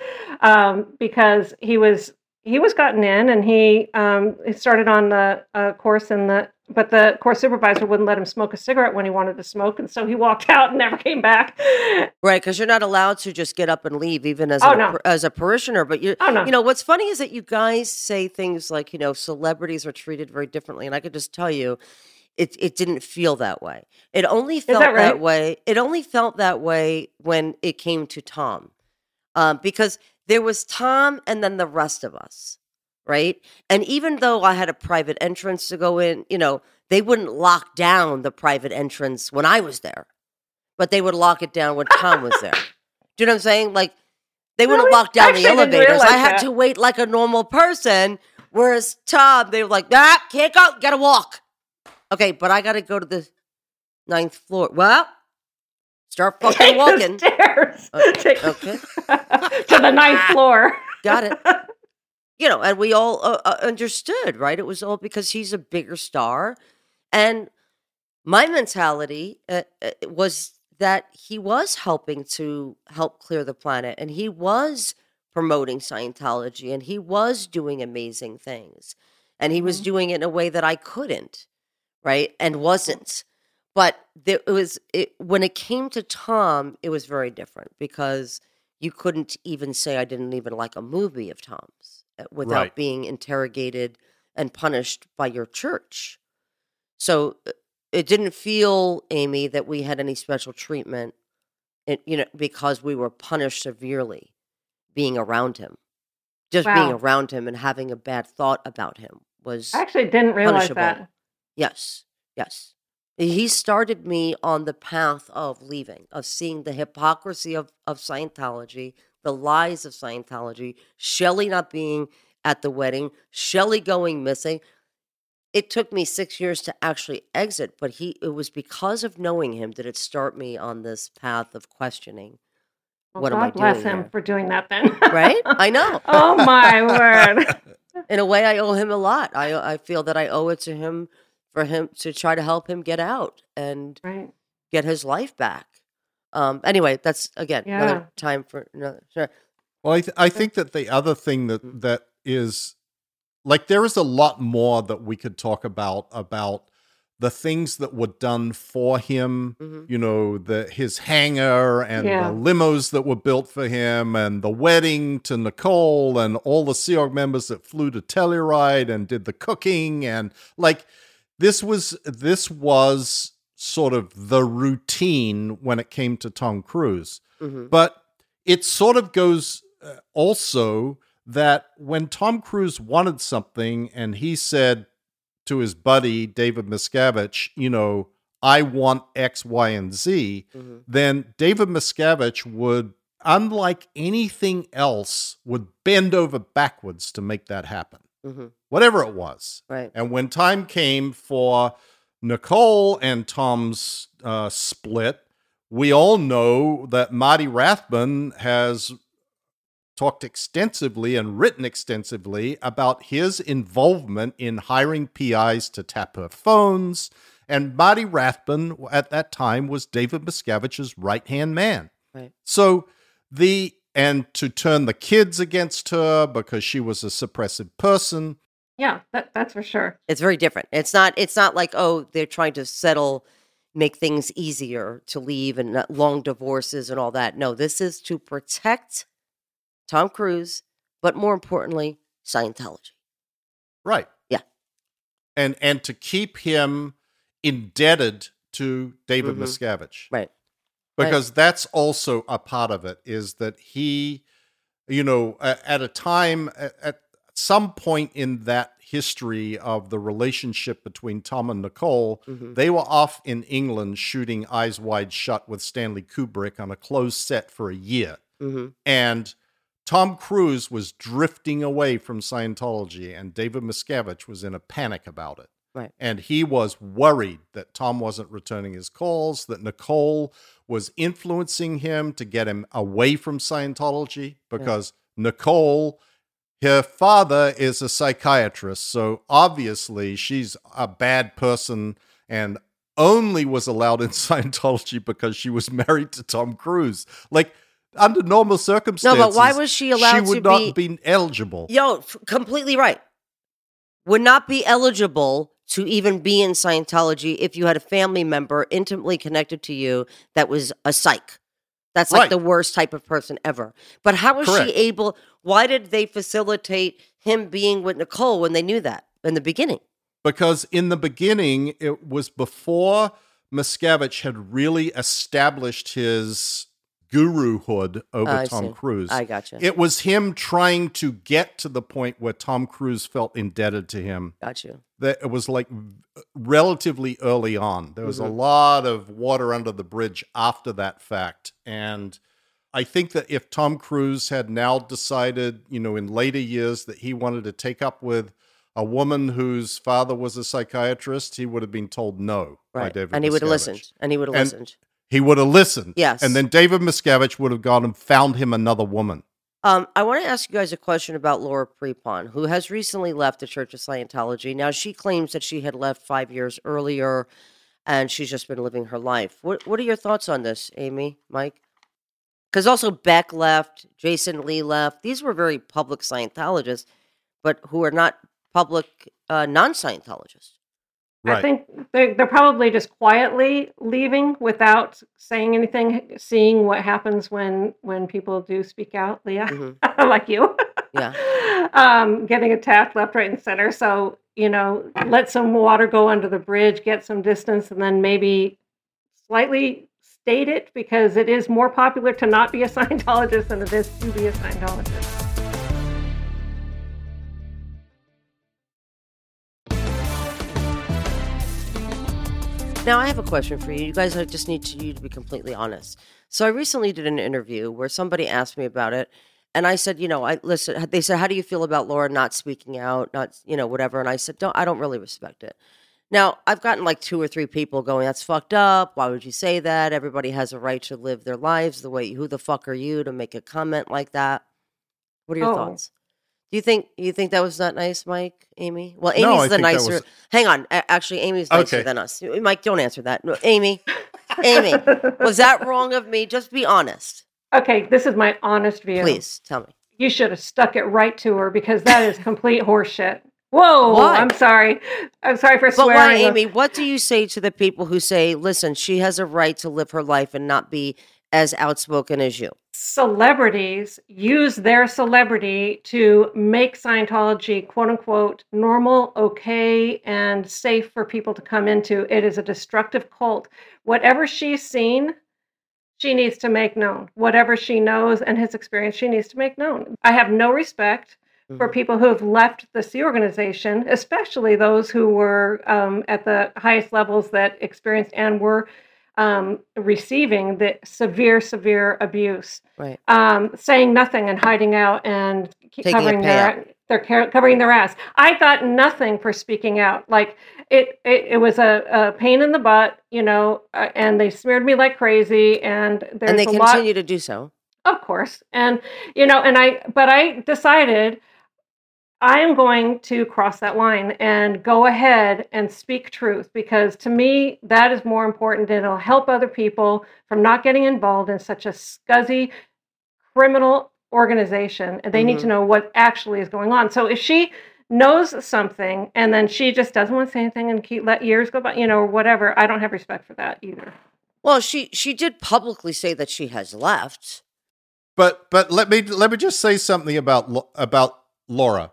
[0.41, 5.43] um, because he was he was gotten in, and he um, he started on the
[5.53, 9.03] uh, course, and the but the course supervisor wouldn't let him smoke a cigarette when
[9.05, 11.59] he wanted to smoke, and so he walked out and never came back.
[12.23, 14.77] Right, because you're not allowed to just get up and leave, even as Oh, an-
[14.79, 14.97] no.
[15.05, 15.85] as a parishioner.
[15.85, 18.91] But you, Oh no, you know, what's funny is that you guys say things like,
[18.93, 21.77] you know, celebrities are treated very differently, and I could just tell you,
[22.37, 23.85] it it didn't feel that way.
[24.13, 25.57] It only felt that that, way.
[25.65, 28.71] It only felt that way when it came to Tom,
[29.35, 32.57] um, because there was Tom and then the rest of us,
[33.05, 33.37] right?
[33.69, 37.33] And even though I had a private entrance to go in, you know, they wouldn't
[37.33, 40.07] lock down the private entrance when I was there,
[40.77, 42.51] but they would lock it down when Tom was there.
[43.17, 43.73] Do you know what I'm saying?
[43.73, 43.93] Like
[44.57, 44.95] they wouldn't Really?
[44.97, 46.01] lock down Actually, the elevators.
[46.01, 46.41] I had that.
[46.41, 48.19] to wait like a normal person.
[48.51, 51.40] Whereas Tom, they were like, ah, can't go, gotta walk.
[52.11, 53.27] Okay, but I gotta go to the
[54.07, 54.69] ninth floor.
[54.73, 55.07] Well,
[56.09, 57.17] start fucking Take the walking.
[57.19, 57.89] stairs
[58.21, 58.77] Take- okay.
[59.07, 60.75] to the ninth floor.
[61.03, 61.39] Got it.
[62.39, 64.57] You know, and we all uh, uh, understood, right?
[64.57, 66.55] It was all because he's a bigger star.
[67.13, 67.49] And
[68.25, 74.09] my mentality uh, uh, was that he was helping to help clear the planet and
[74.09, 74.95] he was
[75.33, 78.95] promoting Scientology and he was doing amazing things.
[79.39, 79.83] And he was Mhm.
[79.83, 81.45] doing it in a way that I couldn't,
[82.03, 82.33] right?
[82.39, 83.23] And wasn't.
[83.73, 88.41] But there it was it, when it came to Tom, it was very different because
[88.79, 92.75] you couldn't even say I didn't even like a movie of Tom's uh, without Right.
[92.75, 93.97] being interrogated
[94.35, 96.19] and punished by your church.
[96.97, 97.51] So uh,
[97.91, 101.13] it didn't feel, Amy, that we had any special treatment,
[101.87, 104.33] it, you know, because we were punished severely
[104.93, 105.77] being around him.
[106.51, 110.35] Just being around him and having a bad thought about him was I actually didn't
[110.35, 110.81] realize punishable.
[110.81, 111.09] that.
[111.55, 112.73] Yes, yes.
[113.17, 118.93] He started me on the path of leaving, of seeing the hypocrisy of, of Scientology,
[119.23, 122.07] the lies of Scientology, Shelley not being
[122.43, 124.59] at the wedding, Shelley going missing.
[125.53, 129.53] It took me six years to actually exit, but he it was because of knowing
[129.53, 132.39] him that it start me on this path of questioning.
[133.13, 133.73] Well, What God am I doing?
[133.73, 134.09] bless him here?
[134.11, 134.97] for doing that then.
[135.11, 135.41] Right?
[135.45, 136.01] I know.
[136.07, 137.45] oh my word.
[138.09, 140.61] in a way i owe him a lot i i feel that i owe it
[140.61, 141.09] to him
[141.53, 144.29] for him to try to help him get out and Right.
[144.71, 145.67] get his life back.
[146.33, 147.83] Um, anyway, that's again Yeah.
[147.83, 149.03] another time for another.
[149.13, 149.29] Sure.
[149.83, 152.75] Well, I, th- I think that the other thing that that is
[153.43, 156.63] like there is a lot more that we could talk about about
[157.19, 159.55] the things that were done for him.
[159.59, 159.89] Mhm.
[159.89, 162.29] You know, the his hangar and Yeah.
[162.31, 166.73] the limos that were built for him, and the wedding to Nicole, and all the
[166.75, 170.85] Sea Org members that flew to Telluride and did the cooking, and like
[171.41, 177.21] this was this was sort of the routine when it came to Tom Cruise.
[177.39, 177.69] Mhm.
[177.69, 177.95] But
[178.45, 184.85] it sort of goes uh, also that when Tom Cruise wanted something and he said
[185.45, 188.09] to his buddy David Miscavige, you know,
[188.43, 190.83] I want X, Y, and Z, Mhm.
[190.87, 198.01] then David Miscavige would, unlike anything else, would bend over backwards to make that happen,
[198.25, 198.51] Mhm.
[198.71, 199.63] Whatever it was.
[199.67, 199.91] Right.
[199.93, 201.75] And when time came for
[202.21, 205.19] Nicole and Tom's uh, split,
[205.69, 208.93] we all know that Marty Rathbun has
[209.97, 217.09] talked extensively and written extensively about his involvement in hiring PIs to tap her phones.
[217.49, 221.89] And Marty Rathbun at that time was David Miscavige's right hand man.
[222.13, 222.31] Right.
[222.45, 222.87] So
[223.29, 228.37] the and to turn the kids against her because she was a suppressive person.
[228.77, 229.99] Yeah, that, that's for sure.
[230.07, 230.67] It's very different.
[230.71, 231.13] It's not.
[231.17, 233.25] It's not like oh they're trying to settle,
[233.75, 237.37] make things easier to leave and not long divorces and all that.
[237.37, 239.05] No, this is to protect
[239.87, 240.63] Tom Cruise,
[241.01, 242.91] but more importantly, Scientology.
[243.83, 244.07] Right.
[244.29, 244.41] Yeah.
[245.35, 246.95] And and to keep him
[247.43, 249.43] indebted to David Mhm.
[249.43, 250.07] Miscavige.
[250.11, 250.29] Right.
[250.97, 254.23] Because that's also a part of it is that he
[254.87, 257.01] you know at a time at, at
[257.41, 262.55] some point in that history of the relationship between Tom and Nicole Mhm.
[262.55, 267.17] they were off in England shooting Eyes Wide Shut with Stanley Kubrick on a closed
[267.17, 269.33] set for a year hmm and
[269.85, 275.39] Tom Cruise was drifting away from Scientology, and David Miscavige was in a panic about
[275.39, 275.49] it.
[275.73, 275.91] Right.
[275.99, 280.33] And he was worried that Tom wasn't returning his calls, that Nicole
[280.67, 285.99] was influencing him to get him away from Scientology because Nicole,
[286.61, 288.89] her father is a psychiatrist.
[288.89, 291.97] So obviously she's a bad person
[292.29, 292.57] and
[292.97, 297.05] only was allowed in Scientology because she was married to Tom Cruise.
[297.29, 297.53] Like,
[297.97, 299.19] under normal circumstances.
[299.19, 300.87] No, but why was she allowed she would to not be?
[300.87, 301.67] be eligible.
[301.69, 303.01] Yo, completely right.
[304.05, 308.65] Would not be eligible to even be in Scientology if you had a family member
[308.69, 310.05] intimately connected to you
[310.35, 311.39] that was a psych.
[311.93, 312.29] That's like Right.
[312.29, 313.73] the worst type of person ever.
[314.03, 314.69] But how was Correct.
[314.69, 315.17] she able?
[315.41, 319.79] Why did they facilitate him being with Nicole when they knew that in the beginning?
[320.23, 323.11] because in the beginning it was before
[323.51, 326.67] Miscavige had really established his
[327.11, 328.73] guruhood over I Tom see.
[328.73, 329.09] Cruise.
[329.11, 329.57] I gotcha.
[329.61, 334.01] It was him trying to get to the point where Tom Cruise felt indebted to
[334.01, 334.33] him.
[334.41, 334.81] Got you.
[334.99, 335.67] That it was like
[336.35, 337.93] relatively early on.
[337.95, 338.35] There was a Mhm.
[338.35, 341.53] lot of water under the bridge after that fact.
[341.65, 342.17] And
[342.73, 346.99] I think that if Tom Cruise had now decided, you know, in later years that
[346.99, 348.31] he wanted to take up with
[348.75, 353.13] a woman whose father was a psychiatrist, he would have been told no by David
[353.13, 353.91] And he would have listened.
[353.99, 354.75] And he would have And- listened.
[355.11, 355.95] He would have listened.
[355.97, 356.23] Yes.
[356.23, 359.23] And then David Miscavige would have gone and found him another woman.
[359.61, 363.11] Um, I want to ask you guys a question about Laura Prepon, who has recently
[363.11, 364.55] left the Church of Scientology.
[364.55, 367.27] Now, she claims that she had left five years earlier,
[367.85, 369.37] and she's just been living her life.
[369.41, 371.61] What What are your thoughts on this, Amy, Mike?
[372.49, 375.03] Because also Beck left, Jason Lee left.
[375.03, 376.85] These were very public Scientologists,
[377.43, 378.17] but who are not
[378.53, 378.87] public
[379.29, 380.53] uh, non Scientologists.
[381.25, 381.61] I think
[381.93, 388.41] they're, they're probably just quietly leaving without saying anything, seeing what happens when when people
[388.41, 389.75] do speak out, Leah, Mhm.
[390.09, 390.55] like you.
[390.93, 391.13] Yeah.
[391.73, 393.71] um, getting attacked left, right, and center.
[393.71, 398.01] So, you know, let some water go under the bridge, get some distance, and then
[398.01, 398.57] maybe
[399.27, 403.71] slightly state it because it is more popular to not be a Scientologist than it
[403.73, 405.20] is to be a Scientologist.
[412.83, 413.85] Now, I have a question for you.
[413.85, 415.99] You guys, I just need to, you to be completely honest.
[416.29, 419.09] So, I recently did an interview where somebody asked me about it,
[419.53, 420.89] and I said, you know, I listen.
[420.89, 423.99] They said, "How do you feel about Laura not speaking out, not, you know, whatever?"
[423.99, 424.57] And I said, "Don't.
[424.57, 425.55] I don't really respect it."
[426.09, 428.93] Now, I've gotten like two or three people going, "That's fucked up.
[428.95, 429.93] Why would you say that?
[429.93, 432.11] Everybody has a right to live their lives the way.
[432.13, 434.43] Who the fuck are you to make a comment like that?"
[435.27, 435.55] What are your Oh.
[435.55, 435.91] thoughts?
[436.51, 438.45] Do you think you think that was not nice, Mike?
[438.57, 438.95] Amy?
[438.99, 439.91] Well, Amy's I the think nicer.
[439.93, 441.83] was- Hang on, a- actually, Amy's nicer Okay.
[441.83, 442.21] than us.
[442.41, 443.23] Mike, don't answer that.
[443.23, 443.81] No, Amy,
[444.43, 444.73] Amy,
[445.19, 446.25] was that wrong of me?
[446.25, 447.23] Just be honest,
[447.55, 449.01] okay, this is my honest view.
[449.01, 449.39] please.
[449.47, 449.67] Tell me.
[449.97, 453.21] You should have stuck it right to her because that is complete horseshit.
[453.51, 454.15] Whoa, Why?
[454.17, 454.79] I'm sorry.
[455.23, 455.93] I'm sorry for swearing.
[455.93, 456.21] But swearing.
[456.23, 456.45] why, Amy?
[456.47, 459.69] What do you say to the people who say, "Listen, she has a right to
[459.69, 460.95] live her life and not be
[461.33, 462.49] as outspoken as you"?
[462.73, 471.33] Celebrities use their celebrity to make Scientology quote unquote normal, okay, and safe for people
[471.33, 472.05] to come into.
[472.13, 473.49] It is a destructive cult.
[473.83, 475.15] Whatever she's seen,
[475.97, 477.09] she needs to make known.
[477.15, 479.95] Whatever she knows and has experienced, she needs to make known.
[480.03, 481.17] I have no respect
[481.57, 481.73] for Mhm.
[481.73, 486.93] people who have left the Sea organization, especially those who were um, at the highest
[486.93, 488.69] levels that experienced and were
[489.17, 492.99] um, receiving the severe, severe abuse, Right.
[493.07, 497.95] um, saying nothing and hiding out and keep covering their their ca- covering their ass.
[498.15, 500.09] I got nothing for speaking out.
[500.09, 500.35] Like
[500.69, 504.29] it, it, it was a, a pain in the butt, you know, uh, and they
[504.29, 505.61] smeared me like crazy.
[505.61, 506.71] And there's And they a lot.
[506.73, 507.51] continue to do so.
[507.85, 508.43] Of course.
[508.53, 508.81] And
[509.15, 511.19] you know, and I but I decided
[512.21, 517.09] I am going to cross that line and go ahead and speak truth because to
[517.09, 521.39] me that is more important and it'll help other people from not getting involved in
[521.39, 522.51] such a scuzzy
[523.35, 525.49] criminal organization and they need to Mhm.
[525.49, 526.91] know what actually is going on.
[526.91, 527.51] So if she
[527.89, 531.49] knows something and then she just doesn't want to say anything and keep let years
[531.49, 533.93] go by, you know, or whatever, I don't have respect for that either.
[534.43, 537.41] Well, she she did publicly say that she has left.
[538.15, 541.91] But but let me let me just say something about about Laura.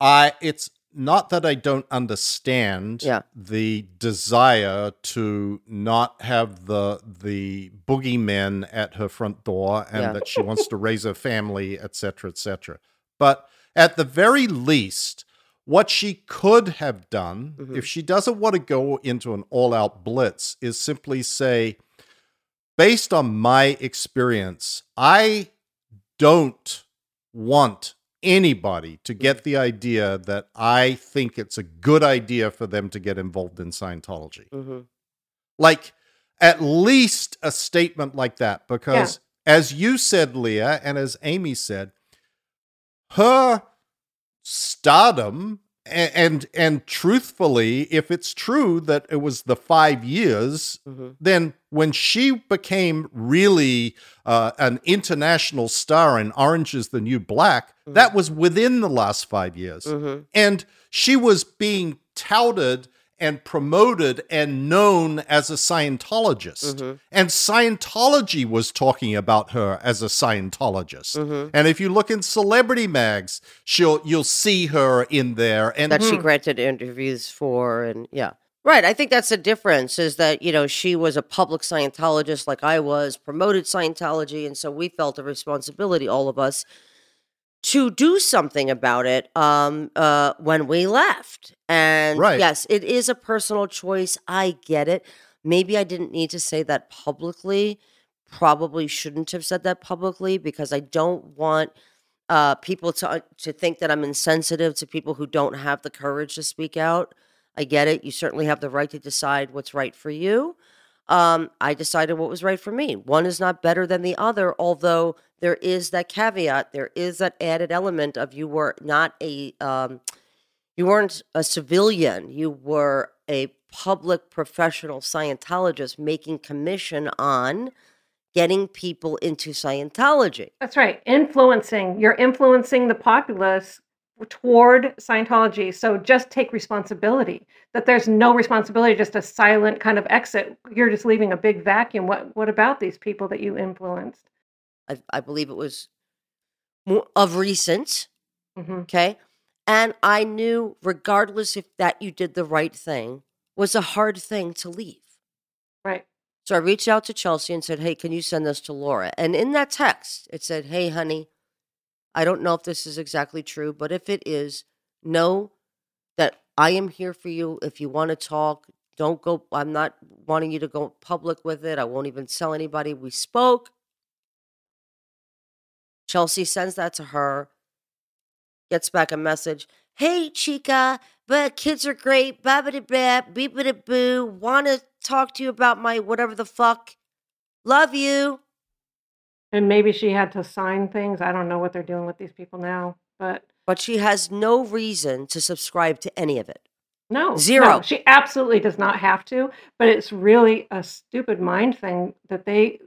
[0.00, 3.22] I it's not that I don't understand Yeah.
[3.34, 10.12] the desire to not have the the boogeymen at her front door and Yeah.
[10.12, 12.78] that she wants to raise her family, etc., etc.
[13.18, 15.24] But at the very least,
[15.64, 17.76] what she could have done, Mhm.
[17.76, 21.76] if she doesn't want to go into an all-out blitz, is simply say,
[22.78, 25.50] based on my experience, I
[26.18, 26.84] don't
[27.32, 32.88] want anybody to get the idea that I think it's a good idea for them
[32.90, 34.48] to get involved in Scientology.
[34.50, 34.80] Mm-hmm.
[35.58, 35.92] Like,
[36.40, 41.92] at least a statement like that, because as you said, Leah, and as Amy said,
[43.12, 43.62] her
[44.42, 45.60] stardom
[45.90, 51.92] and, and truthfully if it's true that it was the 5 years hmm then when
[51.92, 57.94] she became really uh, an international star in Orange is the New Black, Mhm.
[57.94, 59.84] that was within the last five years.
[59.84, 62.88] hmm And she was being touted
[63.20, 66.76] and promoted and known as a Scientologist.
[66.76, 66.98] Mhm.
[67.10, 71.16] And Scientology was talking about her as a Scientologist.
[71.16, 75.72] hmm And if you look in celebrity mags, she'll you'll see her in there.
[75.78, 76.22] And that she Mhm.
[76.22, 78.32] granted interviews for and yeah
[78.64, 82.46] right i think that's the difference is that you know she was a public scientologist
[82.46, 86.64] like i was promoted scientology and so we felt a responsibility all of us
[87.62, 92.38] to do something about it um uh when we left and Right.
[92.38, 95.04] yes it is a personal choice i get it
[95.42, 97.78] maybe i didn't need to say that publicly
[98.30, 101.70] probably shouldn't have said that publicly because i don't want
[102.30, 106.34] uh, people to to think that I'm insensitive to people who don't have the courage
[106.34, 107.14] to speak out.
[107.56, 108.04] I get it.
[108.04, 110.54] You certainly have the right to decide what's right for you.
[111.08, 112.94] Um, I decided what was right for me.
[112.94, 116.72] One is not better than the other, although there is that caveat.
[116.72, 120.00] There is that added element of you were not a um,
[120.76, 122.30] you weren't a civilian.
[122.30, 127.70] You were a public professional Scientologist making commission on
[128.34, 130.50] getting people into Scientology.
[130.60, 131.02] That's right.
[131.06, 131.98] Influencing.
[131.98, 133.80] You're influencing the populace
[134.28, 135.74] toward Scientology.
[135.74, 137.46] So just take responsibility.
[137.74, 140.58] That there's no responsibility, just a silent kind of exit.
[140.74, 142.06] You're just leaving a big vacuum.
[142.06, 144.28] What what about these people that you influenced?
[144.88, 145.88] I, I believe it was
[147.14, 148.08] of recent.
[148.56, 149.18] hmm Okay.
[149.66, 153.22] And I knew, regardless if that you did the right thing,
[153.54, 155.02] was a hard thing to leave.
[155.84, 156.06] Right.
[156.46, 159.12] So I reached out to Chelsea and said, Hey, can you send this to Laura?
[159.18, 161.28] And in that text, it said, Hey, honey,
[162.18, 164.64] I don't know if this is exactly true, but if it is,
[165.04, 165.52] know
[166.16, 167.60] that I am here for you.
[167.62, 168.66] If you want to talk,
[168.96, 169.44] don't go.
[169.52, 169.94] I'm not
[170.26, 171.78] wanting you to go public with it.
[171.78, 173.70] I won't even tell anybody we spoke.
[176.08, 177.50] Chelsea sends that to her,
[178.68, 179.68] gets back a message.
[179.94, 180.98] Hey, Chica,
[181.28, 182.42] but kids are great.
[182.42, 184.26] Babbity bab, beepity boo.
[184.26, 186.96] Want to talk to you about my whatever the fuck.
[187.64, 188.40] Love you.
[189.52, 191.20] And maybe she had to sign things.
[191.20, 194.64] I don't know what they're doing with these people now, but But she has no
[194.64, 196.68] reason to subscribe to any of it.
[197.10, 197.66] No, Zero.
[197.76, 202.44] no, she absolutely does not have to, but it's really a stupid mind thing that
[202.44, 202.80] they,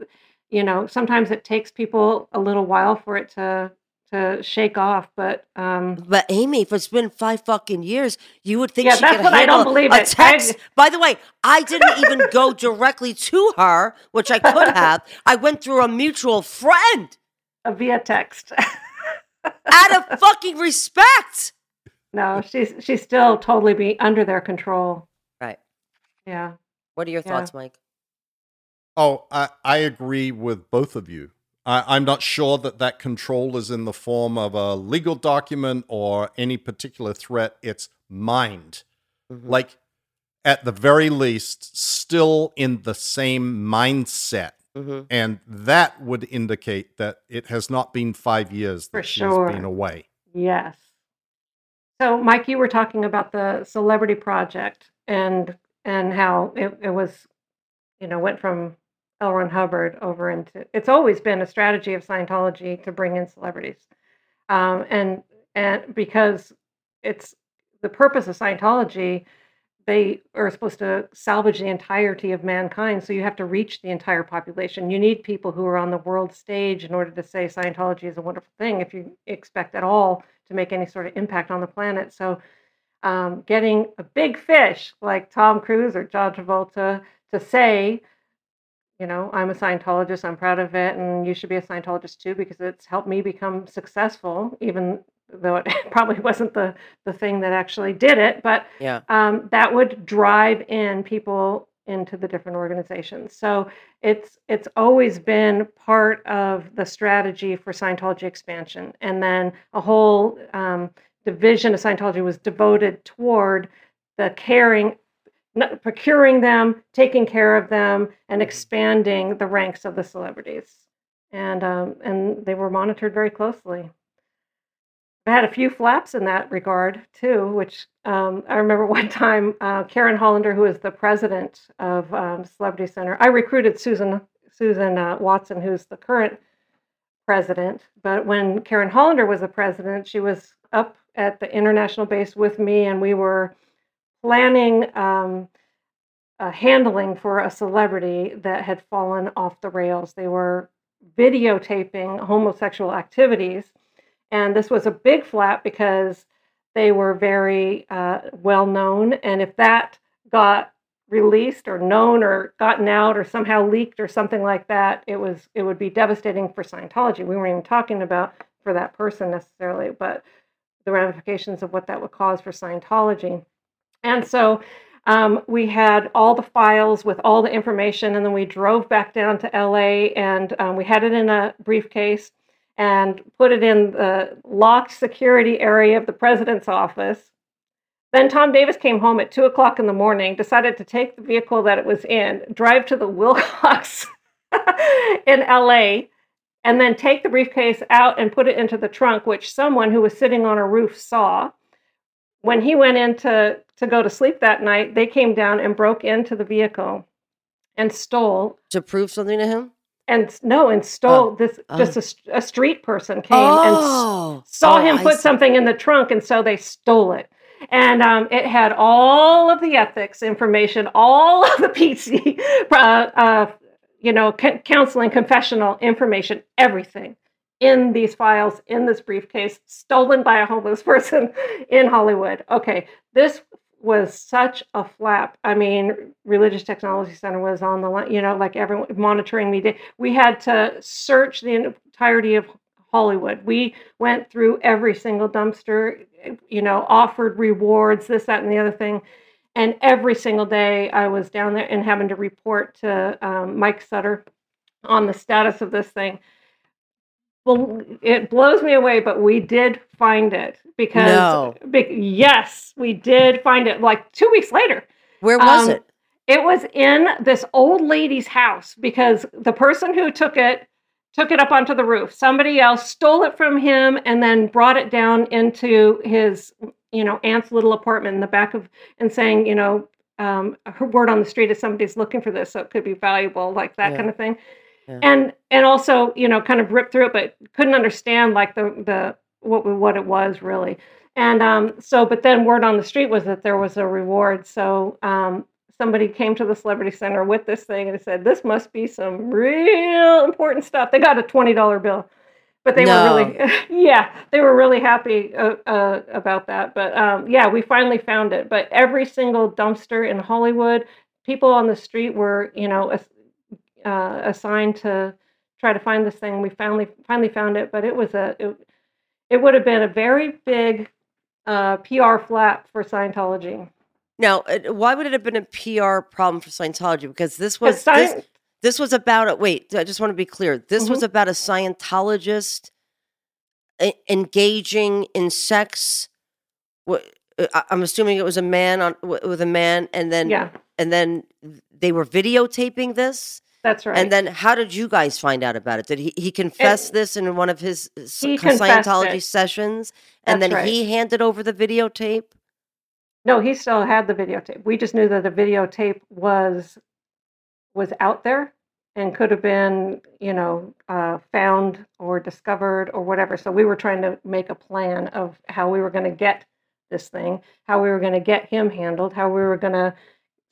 [0.52, 3.72] you know, sometimes it takes people a little while for it to
[4.12, 8.72] to shake off, but um But Amy, if it's been five fucking years, you would
[8.72, 10.02] think Yeah, she that's could what I don't handle believe a it.
[10.20, 10.56] I- text.
[10.76, 15.02] By the way, I didn't even go directly to her, which I could have.
[15.26, 17.16] I went through a mutual friend.
[17.66, 18.52] uh, via text.
[19.46, 21.54] Out of fucking respect.
[22.14, 25.08] no, she's she's still totally be under their control.
[25.40, 25.58] Right.
[26.28, 26.54] Yeah.
[26.96, 27.32] What are your Yeah.
[27.32, 27.80] thoughts, Mike?
[28.98, 31.32] Oh, I, I agree with both of you.
[31.66, 35.86] I, I'm not sure that that control is in the form of a legal document
[35.88, 37.58] or any particular threat.
[37.62, 38.84] It's mind.
[39.32, 39.48] Mhm.
[39.48, 39.78] Like,
[40.44, 44.54] at the very least, still in the same mindset.
[44.76, 45.06] Mhm.
[45.10, 49.48] And that would indicate that it has not been five years that For she's sure.
[49.48, 50.08] been away.
[50.34, 50.76] Yes.
[52.02, 57.28] So, Mike, you were talking about the Celebrity Project and and how it, it was,
[58.00, 58.76] you know, went from
[59.22, 59.34] L.
[59.34, 60.66] Ron Hubbard over into.
[60.74, 63.78] It's always been a strategy of Scientology to bring in celebrities,
[64.50, 65.24] um, and
[65.56, 66.52] and because
[67.04, 67.36] it's
[67.82, 69.26] the purpose of Scientology,
[69.86, 73.04] they are supposed to salvage the entirety of mankind.
[73.04, 74.92] So you have to reach the entire population.
[74.92, 78.18] You need people who are on the world stage in order to say Scientology is
[78.18, 78.82] a wonderful thing.
[78.82, 82.42] If you expect at all to make any sort of impact on the planet, so
[83.04, 87.02] um, getting a big fish like Tom Cruise or John Travolta
[87.34, 88.02] to say,
[89.02, 92.20] you know, I'm a Scientologist, I'm proud of it, and you should be a Scientologist
[92.20, 95.00] too because it's helped me become successful, even
[95.34, 96.76] though it probably wasn't the
[97.06, 99.02] the thing that actually did it, but Yeah.
[99.10, 103.36] um, that would drive in people into the different organizations.
[103.36, 103.72] So
[104.04, 110.38] it's it's always been part of the strategy for Scientology expansion, and then a whole
[110.54, 110.92] um,
[111.26, 113.68] division of Scientology was devoted toward
[114.20, 114.96] the caring,
[115.82, 120.74] procuring them, taking care of them, and expanding the ranks of the celebrities.
[121.32, 123.90] And um, and they were monitored very closely.
[125.28, 129.54] I had a few flaps in that regard too, which um, I remember one time
[129.62, 134.22] uh, Karen Hollander, who is the president of um, Celebrity Center, I recruited Susan
[134.52, 136.38] Susan uh, Watson, who's the current
[137.26, 137.82] president.
[138.04, 142.60] But when Karen Hollander was the president, she was up at the international base with
[142.60, 143.56] me, and we were
[144.24, 145.50] planning um,
[146.40, 150.14] a handling for a celebrity that had fallen off the rails.
[150.14, 150.70] They were
[151.18, 153.66] videotaping homosexual activities
[154.32, 156.26] and this was a big flap because
[156.76, 159.14] they were very uh, well known.
[159.16, 160.00] And if that
[160.32, 160.74] got
[161.10, 165.50] released or known or gotten out or somehow leaked or something like that, it was
[165.56, 167.20] it would be devastating for Scientology.
[167.26, 170.24] We weren't even talking about for that person necessarily, but
[170.86, 173.46] the ramifications of what that would cause for Scientology.
[174.04, 174.62] And so
[175.08, 179.14] um, we had all the files with all the information, and then we drove back
[179.14, 182.32] down to LA and um, we had it in a briefcase
[182.78, 187.32] and put it in the locked security area of the president's office.
[188.14, 191.22] Then Tom Davis came home at two o'clock in the morning, decided to take the
[191.22, 194.06] vehicle that it was in, drive to the Wilcox
[195.26, 196.02] in LA,
[196.64, 200.02] and then take the briefcase out and put it into the trunk, which someone who
[200.02, 201.52] was sitting on a roof saw.
[202.42, 205.76] When he went in to, to go to sleep that night, they came down and
[205.76, 207.06] broke into the vehicle
[207.78, 209.72] and stole To prove something to him?
[210.08, 211.78] and no and stole this oh.
[211.78, 211.96] just
[212.32, 214.42] a a, street person came and Oh.
[214.48, 217.30] saw Oh, him put something in the trunk and so they stole it
[217.70, 222.40] and um, it had all of the ethics information all of the pc
[222.72, 223.52] uh, uh,
[224.00, 227.16] you know c- counseling confessional information everything
[227.60, 231.32] in these files in this briefcase stolen by a homeless person
[231.70, 233.42] in hollywood okay this
[233.84, 235.38] was such a flap.
[235.44, 239.78] I mean, Religious Technology Center was on the line, you know, like everyone monitoring me.
[239.98, 242.46] We had to search the entirety of
[242.92, 243.46] Hollywood.
[243.46, 246.06] We went through every single dumpster,
[246.50, 249.02] you know, offered rewards, this, that, and the other thing.
[249.56, 253.82] And every single day I was down there and having to report to um, Mike
[253.82, 254.26] Sutter
[254.84, 256.20] on the status of this thing.
[257.46, 261.56] Well, it blows me away, but we did find it because No.
[261.72, 264.84] be- yes, we did find it like two weeks later.
[265.22, 265.84] Where was Um, it?
[266.28, 270.68] It was in this old lady's house because the person who took it
[271.14, 272.14] took it up onto the roof.
[272.14, 276.54] Somebody else stole it from him and then brought it down into his,
[276.94, 279.90] you know, aunt's little apartment in the back of and saying, you know,
[280.20, 282.94] um, her word on the street is somebody's looking for this, so it could be
[282.94, 283.98] valuable, like that Yeah.
[283.98, 284.38] kind of thing.
[284.92, 285.00] Yeah.
[285.04, 288.64] And and also, you know, kind of ripped through it, but couldn't understand like the
[288.86, 290.78] the what what it was really.
[291.16, 294.48] And um, so, but then word on the street was that there was a reward.
[294.48, 295.46] So um,
[295.78, 299.32] somebody came to the Celebrity Center with this thing and said, "This must be some
[299.32, 302.08] real important stuff." They got a twenty dollar bill,
[302.64, 302.96] but they No.
[302.96, 303.38] were really,
[303.70, 306.76] yeah, they were really happy uh, uh, about that.
[306.76, 308.50] But um, yeah, we finally found it.
[308.50, 310.86] But every single dumpster in Hollywood,
[311.26, 312.92] people on the street were, you know,
[313.86, 315.14] uh, assigned to
[315.60, 316.42] try to find this thing.
[316.42, 318.56] We finally finally found it, but it was a it,
[319.30, 320.90] it would have been a very big
[321.46, 323.68] uh, PR flap for Scientology.
[324.20, 327.08] Now, uh, why would it have been a PR problem for Scientology?
[327.08, 327.84] Because this was
[328.16, 328.26] this,
[328.62, 329.74] this was about a wait.
[329.74, 330.58] I just want to be clear.
[330.58, 330.92] This Mm-hmm.
[330.94, 332.70] was about a Scientologist
[333.82, 336.10] e- engaging in sex.
[336.88, 336.98] Uh,
[337.72, 341.24] I'm assuming it was a man on with a man, and then yeah, and then
[341.80, 343.42] they were videotaping this.
[343.64, 343.98] That's right.
[343.98, 345.88] And then, how did you guys find out about it?
[345.88, 349.24] Did he he confess this in one of his uh, s- He confessed Scientology it.
[349.24, 349.94] sessions,
[350.24, 350.68] and That's then right.
[350.68, 352.24] he handed over the videotape?
[353.24, 354.66] no, he still had the videotape.
[354.66, 356.78] We just knew that the videotape was
[357.76, 358.54] was out there
[358.96, 363.38] and could have been, you know, uh, found or discovered or whatever.
[363.38, 366.44] So we were trying to make a plan of how we were going to get
[366.90, 369.94] this thing, how we were going to get him handled, how we were going to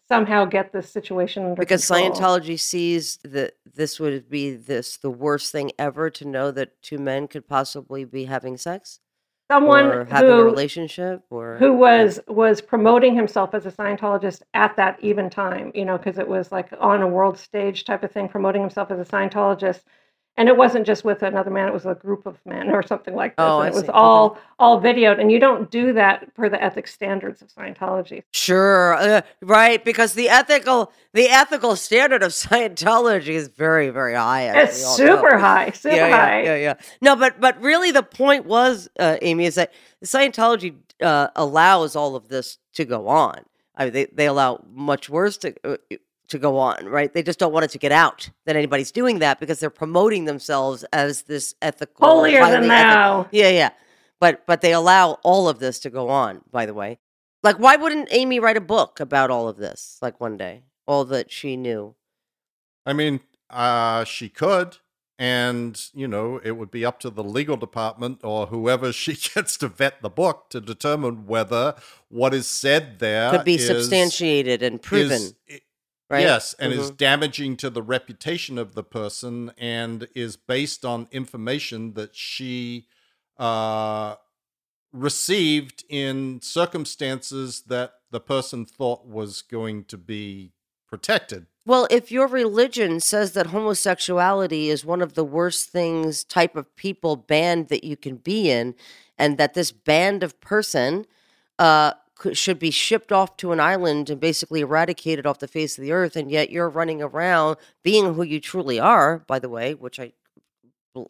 [0.10, 2.12] somehow get this situation under because control.
[2.12, 6.98] Scientology sees that this would be this the worst thing ever to know that two
[6.98, 9.00] men could possibly be having sex
[9.52, 14.76] someone or having a relationship or who was was promoting himself as a Scientologist at
[14.78, 18.12] that even time, you know, because it was like on a world stage type of
[18.12, 19.82] thing, promoting himself as a Scientologist.
[20.40, 23.14] And it wasn't just with another man; it was a group of men or something
[23.14, 23.44] like this.
[23.46, 23.90] Oh, and I it was see.
[23.90, 23.98] Okay.
[23.98, 28.24] all all videoed, and you don't do that per the ethics standards of Scientology.
[28.32, 34.44] sure uh, right because the ethical the ethical standard of Scientology is very very high
[34.58, 35.16] It's all know.
[35.18, 36.42] super high, super yeah, high.
[36.42, 36.74] Yeah, yeah, yeah.
[37.02, 39.74] No, but but really, the point was, uh, Amy, is that
[40.06, 43.44] Scientology uh, allows all of this to go on.
[43.76, 45.78] I mean, they they allow much worse to uh,
[46.30, 47.14] to go on, right?
[47.14, 50.26] They just don't want it to get out that anybody's doing that because they're promoting
[50.26, 53.28] themselves as this ethical, holier than thou.
[53.32, 53.70] Yeah, yeah.
[54.20, 56.42] But but they allow all of this to go on.
[56.52, 57.00] By the way,
[57.44, 59.98] like, why wouldn't Amy write a book about all of this?
[60.02, 61.96] Like one day, all that she knew.
[62.86, 64.78] I mean, uh, she could,
[65.18, 69.58] and you know, it would be up to the legal department or whoever she gets
[69.58, 71.76] to vet the book to determine whether
[72.10, 75.62] what is said there Could be is- substantiated and proven, is- i-
[76.10, 76.22] right?
[76.22, 76.98] Yes, and is Mhm.
[76.98, 82.88] damaging to the reputation of the person and is based on information that she
[83.38, 84.16] uh,
[84.92, 90.52] received in circumstances that the person thought was going to be
[90.88, 91.46] protected.
[91.66, 96.76] Well, if your religion says that homosexuality is one of the worst things, type of
[96.76, 98.76] people band that you can be in,
[99.18, 101.06] and that this band of person
[101.60, 101.94] uh,
[102.34, 105.92] should be shipped off to an island and basically eradicated off the face of the
[105.92, 110.00] earth, and yet you're running around being who you truly are, by the way, which
[110.00, 110.12] I,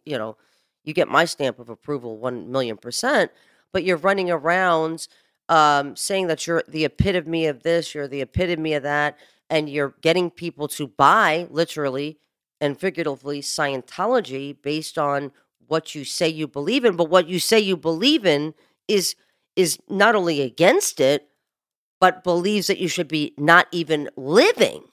[0.04, 0.36] you know,
[0.84, 3.30] you get my stamp of approval one million percent,
[3.72, 5.08] but you're running around
[5.48, 9.94] um, saying that you're the epitome of this, you're the epitome of that, and you're
[10.00, 12.18] getting people to buy literally
[12.60, 15.32] and figuratively Scientology based on
[15.66, 18.54] what you say you believe in, but what you say you believe in
[18.86, 19.16] is
[19.56, 21.28] is not only against it,
[22.00, 24.84] but believes that you should be not even living.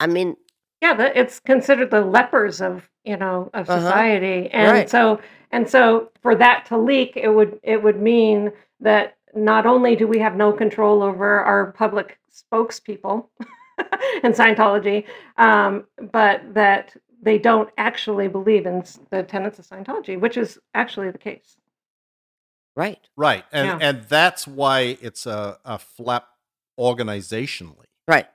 [0.00, 0.36] I mean,
[0.82, 3.80] Yeah, the, it's considered the lepers of you know of Uh-huh.
[3.80, 4.90] society, and Right.
[4.90, 9.96] so and so for that to leak, it would it would mean that not only
[9.96, 13.26] do we have no control over our public spokespeople
[14.24, 15.04] in Scientology,
[15.38, 21.10] um, but that they don't actually believe in the tenets of Scientology, which is actually
[21.10, 21.56] the case.
[22.76, 22.98] Right.
[23.16, 23.44] Right.
[23.52, 23.78] And Yeah.
[23.88, 26.28] and that's why it's a, a flap
[26.78, 27.86] organizationally.
[28.08, 28.28] Right.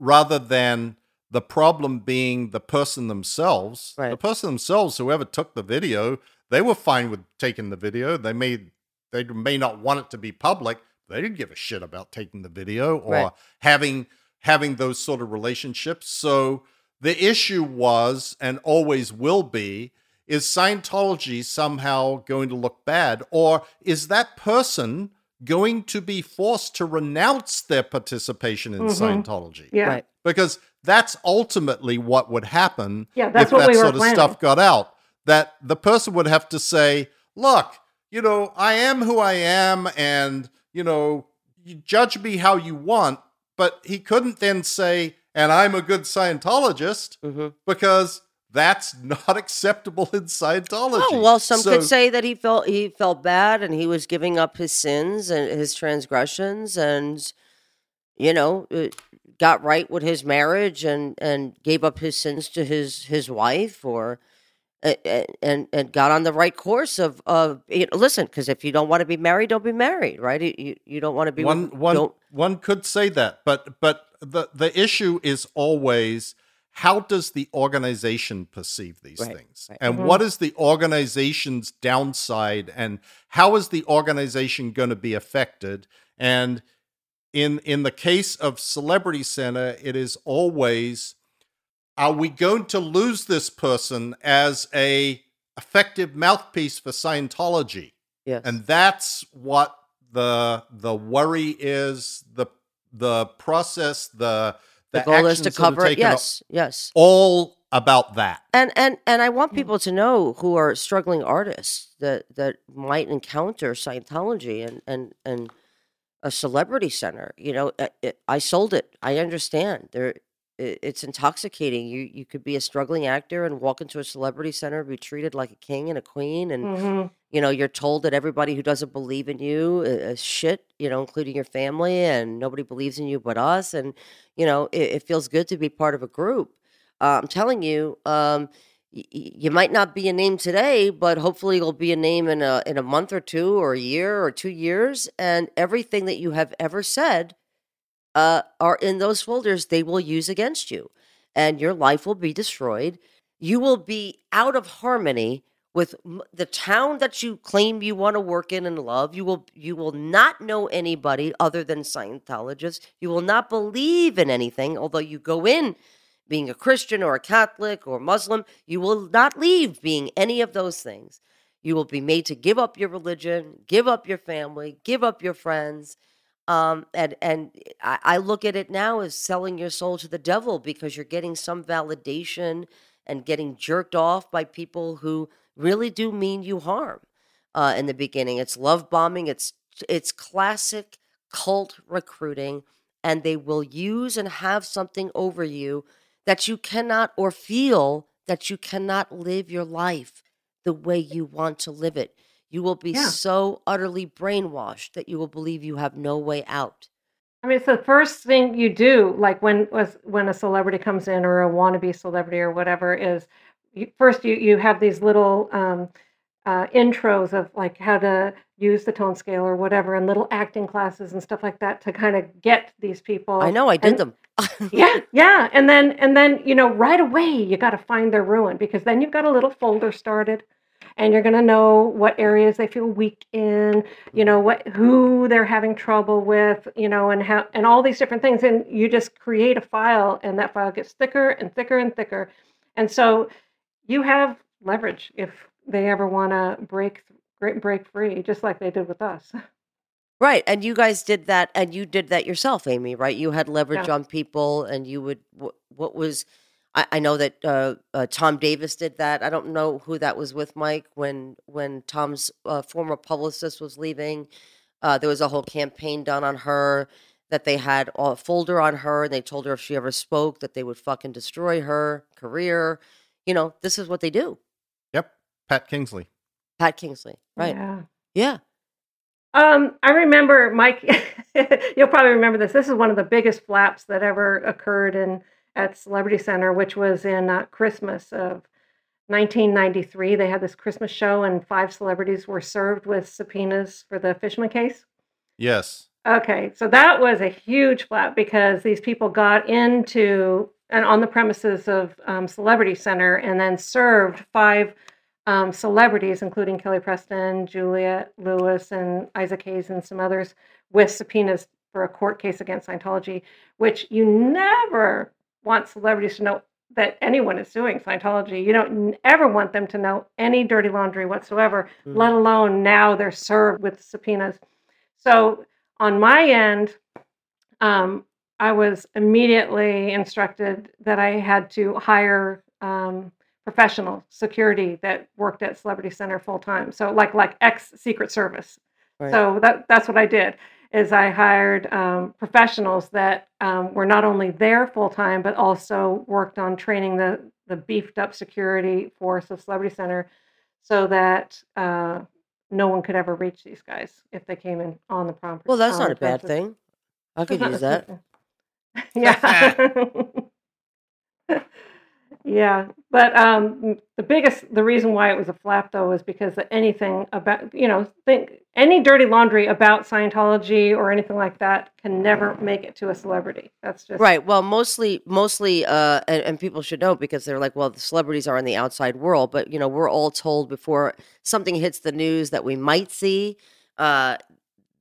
[0.00, 0.96] Rather than
[1.30, 3.94] the problem being the person themselves.
[4.12, 6.18] The person themselves, whoever took the video,
[6.50, 8.16] they were fine with taking the video.
[8.16, 8.70] They may
[9.12, 10.78] they may not want it to be public.
[11.08, 13.32] They didn't give a shit about taking the video or Right.
[13.60, 14.06] having
[14.40, 16.08] having those sort of relationships.
[16.08, 16.62] So
[17.00, 19.92] the issue was and always will be
[20.28, 25.10] is Scientology somehow going to look bad or is that person
[25.44, 29.24] going to be forced to renounce their participation in Mhm.
[29.24, 29.68] Scientology?
[29.72, 30.06] Yeah, Right.
[30.24, 34.00] Because that's ultimately what would happen yeah, that's if what that we were sort of
[34.00, 34.14] planning.
[34.16, 34.92] stuff got out.
[35.26, 37.74] That the person would have to say, "Look,
[38.10, 41.26] you know, I am who I am, and you know,
[41.64, 43.20] you judge me how you want."
[43.56, 50.08] But he couldn't then say, "And I'm a good Scientologist," hmm because that's not acceptable
[50.12, 51.02] in Scientology.
[51.10, 54.06] Oh well, some So- could say that he felt he felt bad and he was
[54.06, 57.32] giving up his sins and his transgressions, and
[58.16, 58.88] you know, uh,
[59.38, 63.84] got right with his marriage and and gave up his sins to his his wife,
[63.84, 64.18] or
[64.82, 68.26] and and got on the right course of of you know, listen.
[68.26, 70.40] Because if you don't want to be married, don't be married, right?
[70.40, 74.48] You you, don't want to be one one one could say that, but but the
[74.54, 76.34] the issue is always
[76.82, 79.78] how does the organization perceive these Right, things, right.
[79.80, 80.04] and Mhm.
[80.04, 85.86] what is the organization's downside, and how is the organization going to be affected?
[86.18, 86.62] And
[87.32, 91.14] in in the case of Celebrity Center, it is always
[91.96, 95.20] are we going to lose this person as a
[95.56, 97.92] effective mouthpiece for Scientology?
[98.24, 98.42] yes.
[98.44, 99.74] and that's what
[100.12, 102.46] the the worry is the
[102.92, 104.56] the process the
[104.92, 105.98] the, the goal is to cover it.
[105.98, 106.90] Yes, yes.
[106.94, 109.56] all about that And and and I want Mm.
[109.56, 115.50] people to know who are struggling artists that that might encounter Scientology and and and
[116.22, 117.32] a celebrity center.
[117.36, 118.96] You know, uh, it, I sold it.
[119.02, 119.90] I understand.
[119.92, 120.22] There, it,
[120.58, 121.86] it's intoxicating.
[121.88, 125.34] You you could be a struggling actor and walk into a celebrity center, be treated
[125.34, 127.10] like a king and a queen, and Mhm.
[127.30, 130.64] you know you're told that everybody who doesn't believe in you is shit.
[130.78, 133.74] You know, including your family, and nobody believes in you but us.
[133.74, 133.94] And
[134.36, 136.52] you know, it, it feels good to be part of a group.
[137.00, 138.48] Uh, I'm telling you, um,
[138.92, 142.42] y- you might not be a name today, but hopefully you'll be a name in
[142.42, 146.18] a in a month or two, or a year, or two years, and everything that
[146.18, 147.34] you have ever said
[148.18, 149.66] uh, are in those folders.
[149.66, 150.90] They will use against you,
[151.36, 152.98] and your life will be destroyed.
[153.38, 155.94] You will be out of harmony with
[156.34, 159.14] the town that you claim you want to work in and love.
[159.14, 162.80] You will you will not know anybody other than Scientologists.
[163.00, 165.76] You will not believe in anything, although you go in
[166.26, 170.52] being a Christian or a Catholic or Muslim, you will not leave being any of
[170.54, 171.20] those things.
[171.62, 175.22] You will be made to give up your religion, give up your family, give up
[175.22, 175.96] your friends.
[176.48, 180.18] Um, and and I, I look at it now as selling your soul to the
[180.18, 182.66] devil because you're getting some validation
[183.06, 187.00] and getting jerked off by people who really do mean you harm.
[187.54, 189.28] Uh, in the beginning, it's love bombing.
[189.28, 189.52] It's
[189.88, 190.98] it's classic
[191.32, 192.64] cult recruiting,
[193.04, 195.84] and they will use and have something over you
[196.26, 200.22] that you cannot or feel that you cannot live your life
[200.64, 202.14] the way you want to live it.
[202.50, 203.04] You will be Yeah.
[203.08, 206.88] so utterly brainwashed that you will believe you have no way out.
[207.42, 211.06] I mean, it's the first thing you do, like when was when a celebrity comes
[211.08, 213.26] in or a wannabe celebrity or whatever, is
[213.74, 215.88] you, first you you have these little um,
[216.46, 220.66] uh, intros of like how to use the tone scale or whatever, and little acting
[220.66, 223.40] classes and stuff like that to kind of get these people.
[223.40, 224.14] I know I did and- them.
[224.72, 228.24] yeah, yeah, and then and then you know right away you got to find their
[228.24, 230.42] ruin because then you've got a little folder started,
[230.98, 233.82] and you're gonna know what areas they feel weak in,
[234.12, 237.98] you know what who they're having trouble with, you know, and how and all these
[237.98, 241.78] different things, and you just create a file, and that file gets thicker and thicker
[241.78, 242.30] and thicker,
[242.76, 243.28] and so
[243.86, 245.30] you have leverage if
[245.66, 247.04] they ever want to break
[247.40, 249.32] break break free, just like they did with us.
[250.20, 250.42] Right.
[250.48, 253.16] And you guys did that and you did that yourself, Amy, right?
[253.16, 253.94] You had leverage Yeah.
[253.94, 256.24] on people and you would, what, what was,
[256.78, 259.22] I, I know that uh, uh, Tom Davis did that.
[259.22, 263.76] I don't know who that was with, Mike, when, when Tom's uh, former publicist was
[263.76, 264.28] leaving.
[264.80, 266.88] Uh, there was a whole campaign done on her
[267.30, 270.38] that they had a folder on her and they told her if she ever spoke
[270.38, 272.78] that they would fucking destroy her career.
[273.26, 274.38] You know, this is what they do.
[274.94, 275.12] yep
[275.48, 276.08] pat kingsley
[276.58, 277.54] Pat Kingsley, right?
[277.54, 277.82] Yeah.
[278.14, 278.38] yeah.
[279.34, 280.82] Um, I remember Mike.
[281.76, 282.52] you'll probably remember this.
[282.52, 285.22] This is one of the biggest flaps that ever occurred in
[285.58, 288.46] at Celebrity Center, which was in uh, Christmas of
[289.08, 290.14] 1993.
[290.14, 294.48] They had this Christmas show, and five celebrities were served with subpoenas for the Fishman
[294.48, 294.86] case.
[295.36, 301.00] yes Okay, so that was a huge flap because these people got into and on
[301.00, 304.74] the premises of um, Celebrity Center and then served five
[305.26, 310.34] um, celebrities, including Kelly Preston, Juliette Lewis, and Isaac Hayes, and some others,
[310.72, 313.22] with subpoenas for a court case against Scientology,
[313.58, 315.12] which you never
[315.44, 316.42] want celebrities to know
[316.76, 318.44] that anyone is suing Scientology.
[318.44, 321.96] You don't ever want them to know any dirty laundry whatsoever, Mhm.
[321.96, 324.38] let alone now they're served with subpoenas.
[324.96, 325.44] So
[325.80, 326.76] on my end,
[327.60, 328.04] um,
[328.40, 333.12] I was immediately instructed that I had to hire um,
[333.44, 336.70] professional security that worked at Celebrity Center full time.
[336.70, 338.58] So like like ex Secret Service.
[339.00, 339.10] Right.
[339.10, 340.34] So that that's what I did.
[340.70, 346.04] Is I hired um, professionals that um, were not only there full time but also
[346.06, 350.10] worked on training the the beefed up security force of Celebrity Center
[350.62, 352.00] so that uh,
[352.50, 355.44] no one could ever reach these guys if they came in on the property.
[355.46, 356.56] Well, that's not a bad thing.
[357.16, 357.88] I could use that.
[358.94, 359.54] yeah.
[362.28, 362.68] yeah.
[362.90, 367.06] But um, the biggest, the reason why it was a flap though is because anything
[367.12, 372.34] about, you know, think any dirty laundry about Scientology or anything like that can never
[372.36, 373.50] make it to a celebrity.
[373.62, 374.24] That's just Right.
[374.24, 378.26] Well, mostly, mostly, uh, and, and people should know because they're like, well, the celebrities
[378.26, 381.92] are in the outside world, but you know, we're all told before something hits the
[381.92, 383.36] news that we might see,
[383.78, 384.16] uh,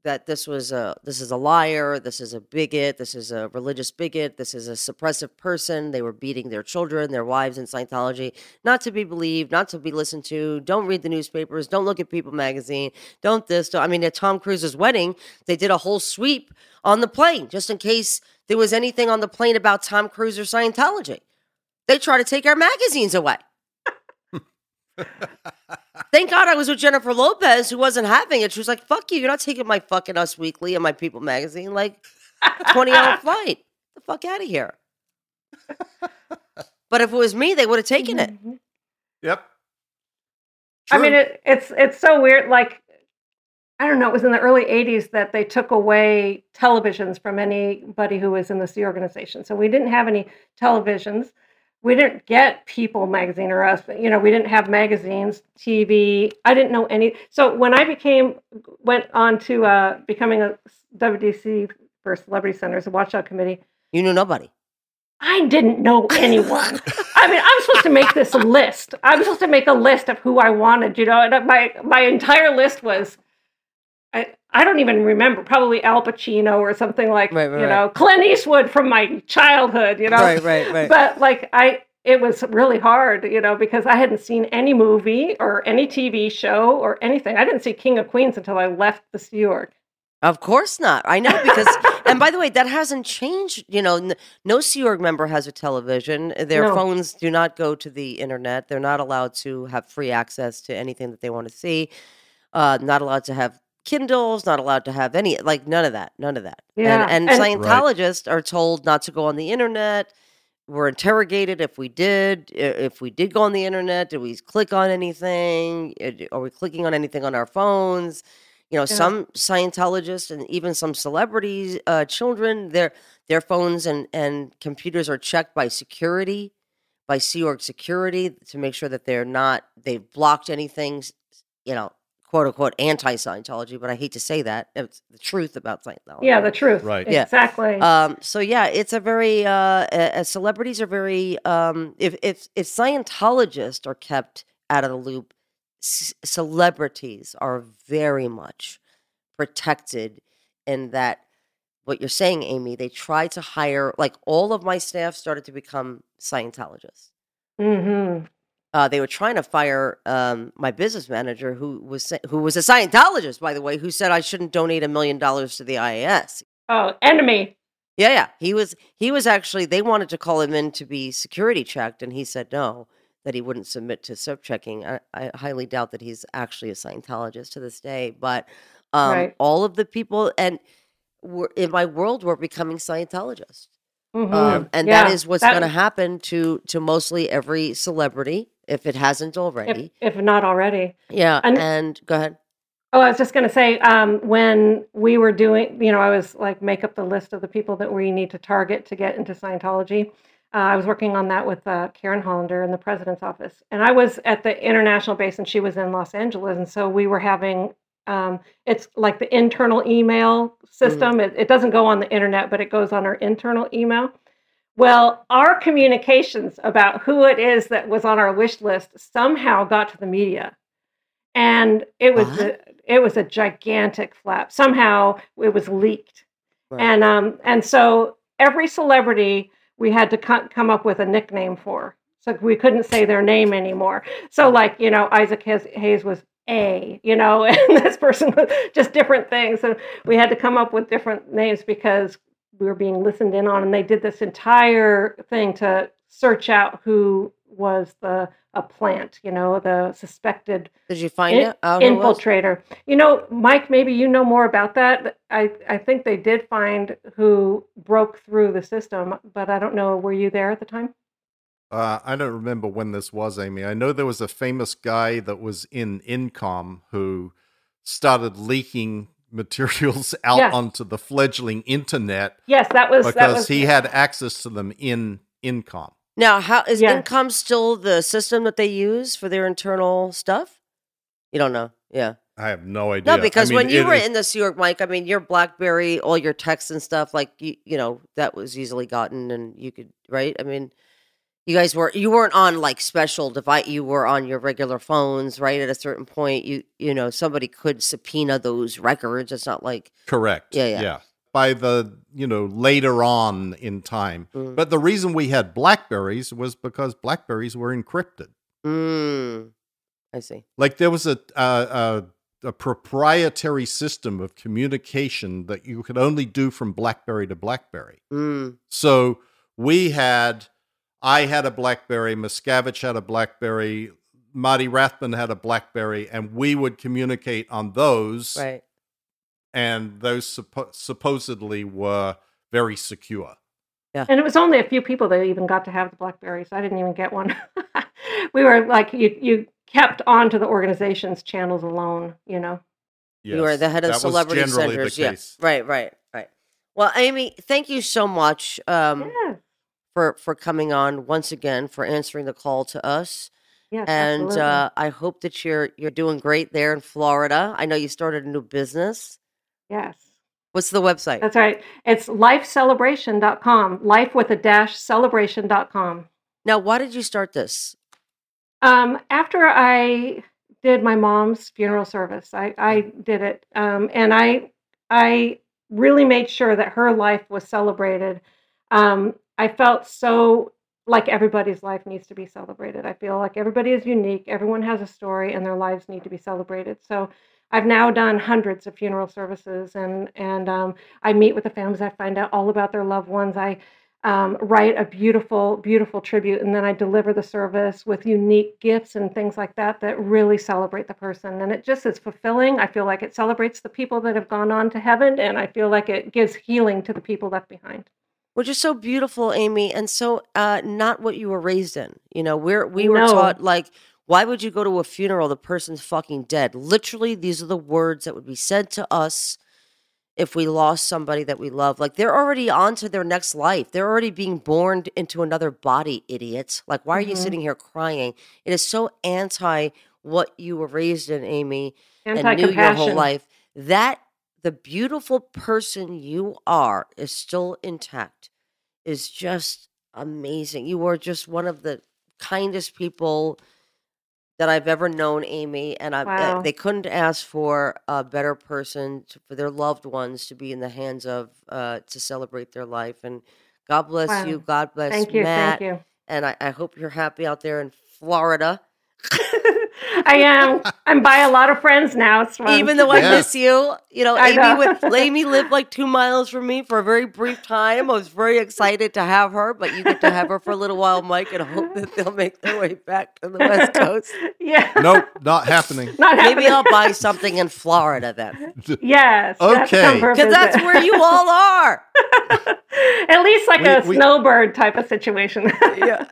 [0.08, 3.50] that this was a this is a liar, this is a bigot, this is a
[3.50, 5.92] religious bigot, this is a suppressive person.
[5.92, 8.32] They were beating their children, their wives in Scientology,
[8.64, 10.62] not to be believed, not to be listened to.
[10.62, 11.68] Don't read the newspapers.
[11.68, 12.92] Don't look at People magazine.
[13.22, 13.68] Don't this.
[13.68, 15.14] Don't, I mean, at Tom Cruise's wedding,
[15.46, 16.54] they did a whole sweep
[16.86, 20.40] on the plane just in case there was anything on the plane about Tom Cruise
[20.40, 21.20] or Scientology.
[21.90, 23.36] They try to take our magazines away.
[26.12, 28.52] Thank God I was with Jennifer Lopez, who wasn't having it.
[28.52, 29.20] She was like, fuck you.
[29.20, 31.74] You're not taking my fucking Us Weekly and my People magazine.
[31.74, 32.04] Like,
[32.72, 33.58] 20 hour flight.
[33.58, 33.66] Get
[33.96, 34.74] the fuck out of here.
[36.90, 38.32] but if it was me, they would have taken it.
[38.44, 38.60] Mhm.
[39.24, 39.44] Yep.
[40.92, 42.50] I mean, it, it's it's so weird.
[42.50, 42.82] Like,
[43.80, 44.08] I don't know.
[44.08, 48.50] It was in the early '80s that they took away televisions from anybody who was
[48.50, 49.44] in the Sea organization.
[49.44, 50.28] So we didn't have any
[50.62, 51.32] televisions.
[51.84, 53.82] We didn't get People magazine or us.
[53.88, 56.32] You know, we didn't have magazines, TV.
[56.44, 57.16] I didn't know any.
[57.30, 58.36] So when I became
[58.80, 60.58] went on to uh, becoming a
[60.98, 61.72] WDC
[62.04, 64.50] for Celebrity Centers, a watchdog committee, You knew nobody.
[65.20, 66.80] I didn't know anyone.
[67.16, 68.94] I mean, I'm supposed to make this list.
[69.04, 72.02] I'm supposed to make a list of who I wanted, you know, and my my
[72.02, 73.18] entire list was
[74.14, 77.90] I I don't even remember, probably Al Pacino or something like, Right, right, you know,
[77.90, 80.18] Clint Eastwood from my childhood, you know.
[80.18, 80.90] Right, right, right.
[80.90, 85.36] But like I it was really hard, you know, because I hadn't seen any movie
[85.42, 87.36] or any TV show or anything.
[87.36, 89.70] I didn't see King of Queens until I left the Sea Org.
[90.22, 91.04] Of course not.
[91.06, 91.68] I know because,
[92.06, 93.66] and by the way, that hasn't changed.
[93.68, 94.16] You know, n-
[94.46, 96.34] no Sea Org member has a television.
[96.40, 96.74] Their No.
[96.76, 98.68] phones do not go to the internet.
[98.68, 101.90] They're not allowed to have free access to anything that they want to see.
[102.54, 104.46] Uh, not allowed to have Kindles.
[104.46, 106.12] Not allowed to have any like none of that.
[106.20, 106.62] None of that.
[106.76, 107.58] Yeah, And, and, and- Right.
[107.58, 110.14] Scientologists are told not to go on the internet.
[110.68, 112.52] We're interrogated if we did.
[112.54, 115.96] If we did go on the internet, did we click on anything?
[116.32, 118.22] Are we clicking on anything on our phones?
[118.70, 118.96] you know Yeah.
[118.98, 122.92] some scientologists and even some celebrities uh, children their
[123.30, 126.52] their phones and and computers are checked by security
[127.08, 131.02] by sea org security to make sure that they're not they've blocked anything
[131.64, 131.94] you know
[132.28, 136.42] quote unquote anti-scientology but i hate to say that it's the truth about scientology Yeah,
[136.42, 136.84] the truth.
[136.84, 137.08] Right.
[137.10, 137.24] Yeah.
[137.24, 137.76] Exactly.
[137.80, 142.66] um, so yeah, it's a very uh, uh, celebrities are very um, if if if
[142.68, 145.34] Scientologists are kept out of the loop,
[145.82, 148.80] c- celebrities are very much
[149.38, 150.20] protected
[150.66, 151.20] in that.
[151.86, 152.76] What you're saying, Amy?
[152.76, 157.12] They try to hire like all of my staff started to become Scientologists.
[157.60, 158.26] hmm
[158.74, 162.60] Uh, they were trying to fire um, my business manager, who was who was a
[162.60, 166.44] Scientologist, by the way, who said I shouldn't donate a million dollars to the IAS.
[166.70, 167.58] Oh, enemy.
[167.96, 168.28] Yeah, yeah.
[168.40, 172.04] He was he was actually they wanted to call him in to be security checked
[172.04, 172.88] and he said no,
[173.26, 174.86] that he wouldn't submit to sec checking.
[174.86, 178.16] I, I highly doubt that he's actually a Scientologist to this day.
[178.20, 178.48] But
[178.94, 179.36] um Right.
[179.40, 180.60] all of the people and
[181.24, 183.70] we're, in my world we're becoming Scientologists.
[184.16, 184.34] Mhm.
[184.34, 188.50] Um, and Yeah, that is what's that- going to happen to to mostly every celebrity
[188.68, 189.92] if it hasn't already.
[190.02, 190.96] if, if not already.
[191.10, 192.38] yeah, and- and go ahead.
[192.94, 196.10] Oh, I was just going to say, um, when we were doing, you know, I
[196.10, 198.96] was like, make up the list of the people that we need to target to
[198.96, 200.08] get into Scientology.
[200.54, 203.62] Uh, I was working on that with uh, Karen Hollander in the president's office.
[203.72, 206.58] And I was at the international base and she was in Los Angeles.
[206.58, 207.74] And so we were having,
[208.08, 211.20] um, it's like the internal email system.
[211.20, 214.12] It, it doesn't go on the internet, but it goes on our internal email.
[214.78, 219.90] Well, our communications about who it is that was on our wish list somehow got
[219.90, 220.56] to the media.
[221.36, 222.40] And it was What?
[222.40, 224.52] a, it was a gigantic flap.
[224.52, 226.26] Somehow it was leaked.
[226.70, 226.82] Right.
[226.82, 231.56] And um and so every celebrity we had to co- come up with a nickname
[231.56, 231.96] for.
[232.22, 234.04] So we couldn't say their name anymore.
[234.32, 238.50] So like, you know, Isaac Hayes, Hayes was A, you know, and this person was
[238.74, 239.64] just different things.
[239.64, 239.76] And
[240.06, 242.18] we had to come up with different names because
[242.60, 246.82] we were being listened in on and they did this entire thing to search out
[246.84, 251.84] who was the a plant, you know, the suspected Did you find in- it out?
[251.84, 252.18] who it was?
[252.18, 252.62] infiltrator.
[252.88, 255.18] You know, Mike, maybe you know more about that.
[255.30, 259.98] I, I think they did find who broke through the system, but I don't know.
[259.98, 260.96] Were you there at the time?
[261.70, 263.64] Uh, I don't remember when this was, Amy.
[263.64, 267.34] I know there was a famous guy that was in Incomm who
[267.84, 270.54] started leaking materials out Yes.
[270.54, 274.74] onto the fledgling internet Yes, that was that because was he had access to them
[274.78, 275.92] in Incomm.
[276.16, 277.02] Now, how is Yeah.
[277.02, 280.60] Incomm still the system that they use for their internal stuff?
[281.32, 281.72] You don't know.
[281.92, 282.16] Yeah.
[282.38, 283.16] I have no idea.
[283.18, 285.06] No, because I mean, when you were is- in the Sea Org, Mike, I mean,
[285.08, 289.32] your BlackBerry, all your texts and stuff, like you, you know, that was easily gotten,
[289.32, 290.36] and you could, right?
[290.40, 290.72] I mean,
[291.48, 293.68] you guys were you weren't on like special device.
[293.68, 295.60] You were on your regular phones, right?
[295.62, 299.32] At a certain point, you you know, somebody could subpoena those records.
[299.32, 300.54] It's not like correct.
[300.56, 300.82] Yeah, yeah.
[300.82, 301.00] yeah.
[301.34, 304.56] By the you know later on in time, Mm.
[304.56, 308.28] but the reason we had Blackberries was because Blackberries were encrypted.
[308.66, 309.52] mm,
[310.14, 310.44] I see.
[310.58, 312.06] Like there was a, a, a
[312.50, 318.00] a proprietary system of communication that you could only do from BlackBerry to BlackBerry.
[318.14, 319.20] Mm, So
[319.58, 320.48] we had,
[321.08, 323.92] I had a BlackBerry, Miscavige had a BlackBerry,
[324.34, 328.62] Marty Rathbun had a BlackBerry, and we would communicate on those, right.
[329.54, 332.18] and those suppo- supposedly were
[332.52, 333.36] very secure.
[333.96, 334.06] Yeah.
[334.10, 336.50] and it was only a few people that even got to have the Blackberries.
[336.52, 337.34] I didn't even get one.
[338.34, 342.60] we were like you you kept on to the organization's channels alone, you know.
[343.24, 344.96] You are the head of that was celebrity generally centers.
[344.98, 345.46] the Yeah.
[345.46, 346.28] Right, right, right.
[346.76, 349.36] Well, Amy, thank you so much um, yeah.
[349.98, 353.32] For for coming on once again for answering the call to us.
[353.72, 357.56] Yes, and uh, I hope that you're you're doing great there in Florida.
[357.58, 359.18] I know you started a new business.
[359.72, 359.96] yes.
[360.52, 361.22] What's the website?
[361.22, 361.64] That's right.
[361.84, 363.80] It's lifecelebration.com.
[363.84, 366.06] Life with a dash celebration.com.
[366.46, 367.76] now, why did you start this?
[368.62, 370.24] Um, after I
[370.64, 374.52] did my mom's funeral service, I, I did it, um, and I
[374.92, 375.40] I
[375.72, 378.22] really made sure that her life was celebrated.
[378.70, 380.54] Um, I felt so
[380.86, 382.86] like everybody's life needs to be celebrated.
[382.86, 384.26] I feel like everybody is unique.
[384.28, 386.78] Everyone has a story, and their lives need to be celebrated.
[386.88, 387.10] So.
[387.50, 391.82] I've now done hundreds of funeral services, and and um, I meet with the families.
[391.82, 393.38] I find out all about their loved ones.
[393.38, 393.60] I
[394.04, 398.96] um, write a beautiful, beautiful tribute, and then I deliver the service with unique gifts
[398.96, 401.42] and things like that that really celebrate the person.
[401.42, 402.60] And it just is fulfilling.
[402.60, 405.48] I feel like it celebrates the people that have gone on to heaven, and I
[405.48, 407.90] feel like it gives healing to the people left behind.
[408.38, 411.96] Which is so beautiful, Amy, and so uh, not what you were raised in.
[412.14, 413.08] You know, we're we were No.
[413.08, 413.72] taught like,
[414.06, 415.28] why would you go to a funeral?
[415.28, 416.54] The person's fucking dead.
[416.54, 419.40] Literally, these are the words that would be said to us
[420.16, 421.80] if we lost somebody that we love.
[421.80, 423.72] Like they're already on to their next life.
[423.72, 426.62] They're already being born into another body, idiots.
[426.68, 427.24] Like, why are you Mhm.
[427.24, 428.14] sitting here crying?
[428.46, 429.70] It is so anti
[430.04, 431.74] what you were raised in, Amy,
[432.06, 433.28] and knew your whole life.
[433.56, 434.00] That
[434.48, 438.30] the beautiful person you are is still intact
[438.86, 440.66] is just amazing.
[440.66, 441.82] You are just one of the
[442.18, 443.40] kindest people
[444.40, 445.78] that I've ever known, Amy.
[445.82, 446.42] And I, uh, Wow.
[446.44, 450.62] they couldn't ask for a better person to, for their loved ones to be in
[450.62, 453.04] the hands of uh, to celebrate their life.
[453.04, 453.24] And
[453.70, 454.26] God bless Wow.
[454.28, 454.40] you.
[454.48, 455.24] God bless Thank you.
[455.24, 455.60] Matt.
[455.60, 455.84] Thank you.
[456.08, 458.62] And I, I hope you're happy out there in Florida.
[460.06, 460.62] I am.
[460.86, 462.22] I'm by a lot of friends now.
[462.22, 462.40] It's.
[462.40, 463.12] Even though I Yeah.
[463.12, 464.58] miss you, you know, I Amy, know.
[464.58, 467.90] with, Amy lived like two miles from me for a very brief time.
[467.90, 470.56] I was very excited to have her, but you get to have her for a
[470.56, 473.74] little while, Mike, and I hope that they'll make their way back to the West
[473.76, 474.12] Coast.
[474.40, 474.72] yeah.
[474.82, 475.90] Nope, not happening.
[476.00, 476.48] Not Maybe.
[476.48, 479.38] I'll buy something in Florida then, Yes.
[479.40, 480.12] you have to come Okay.
[480.14, 480.66] because that's visit.
[480.66, 481.84] where you all are.
[483.10, 485.52] At least like We- a we- snowbird type of situation.
[485.78, 486.06] Yeah.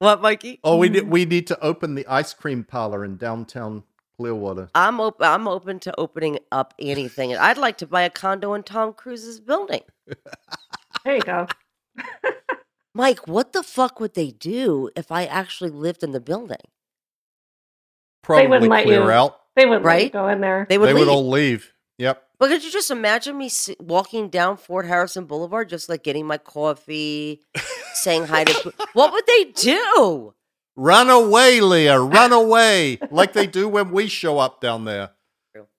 [0.00, 0.60] What, Mikey?
[0.64, 1.10] Oh, we need, mm-hmm.
[1.10, 3.84] we need to open the ice cream parlor in downtown
[4.20, 4.68] Clearwater.
[4.74, 5.26] I'm open.
[5.26, 9.40] I'm open to opening up anything, I'd like to buy a condo in Tom Cruise's
[9.40, 9.80] building.
[11.04, 11.46] there you go.
[12.94, 16.58] Mike, what the fuck would they do if I actually lived in the building?
[18.22, 19.10] Probably wouldn't let clear you.
[19.10, 19.40] out.
[19.56, 20.66] They would let you go in there.
[20.68, 21.06] They would they leave.
[21.06, 21.72] would all leave.
[21.98, 22.22] Yep.
[22.40, 26.38] But could you just imagine me walking down Fort Harrison Boulevard, just like getting my
[26.38, 27.42] coffee,
[27.92, 28.72] saying hi to?
[28.94, 30.32] What would they do?
[30.74, 32.00] Run away, Leah.
[32.00, 32.98] Run away.
[33.10, 35.10] like they do when we show up down there.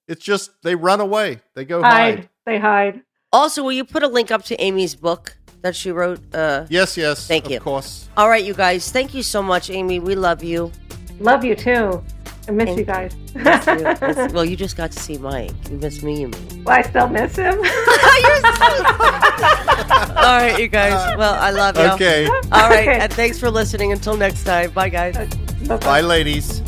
[0.07, 1.39] It's just they run away.
[1.55, 2.19] They go hide.
[2.19, 2.29] hide.
[2.45, 3.01] They hide.
[3.33, 6.19] Also, will you put a link up to Amy's book that she wrote?
[6.35, 7.27] Uh, Yes, yes.
[7.27, 7.57] Thank of you.
[7.57, 8.07] Of course.
[8.17, 8.91] all right, you guys.
[8.91, 9.99] Thank you so much, Amy.
[9.99, 10.71] We love you.
[11.19, 12.03] Love you too.
[12.51, 13.15] I miss Thank- you guys.
[13.33, 14.07] Miss you.
[14.07, 15.51] Miss- well, you just got to see Mike.
[15.69, 16.63] You miss me, you mean?
[16.65, 17.53] well, I still miss him.
[20.17, 21.17] all right, you guys.
[21.17, 21.83] Well, I love you.
[21.93, 22.25] Okay.
[22.27, 22.99] All right, Okay.
[22.99, 23.93] and thanks for listening.
[23.93, 24.71] Until next time.
[24.71, 25.15] Bye, guys.
[25.15, 25.77] Bye-bye.
[25.77, 26.61] Bye, ladies.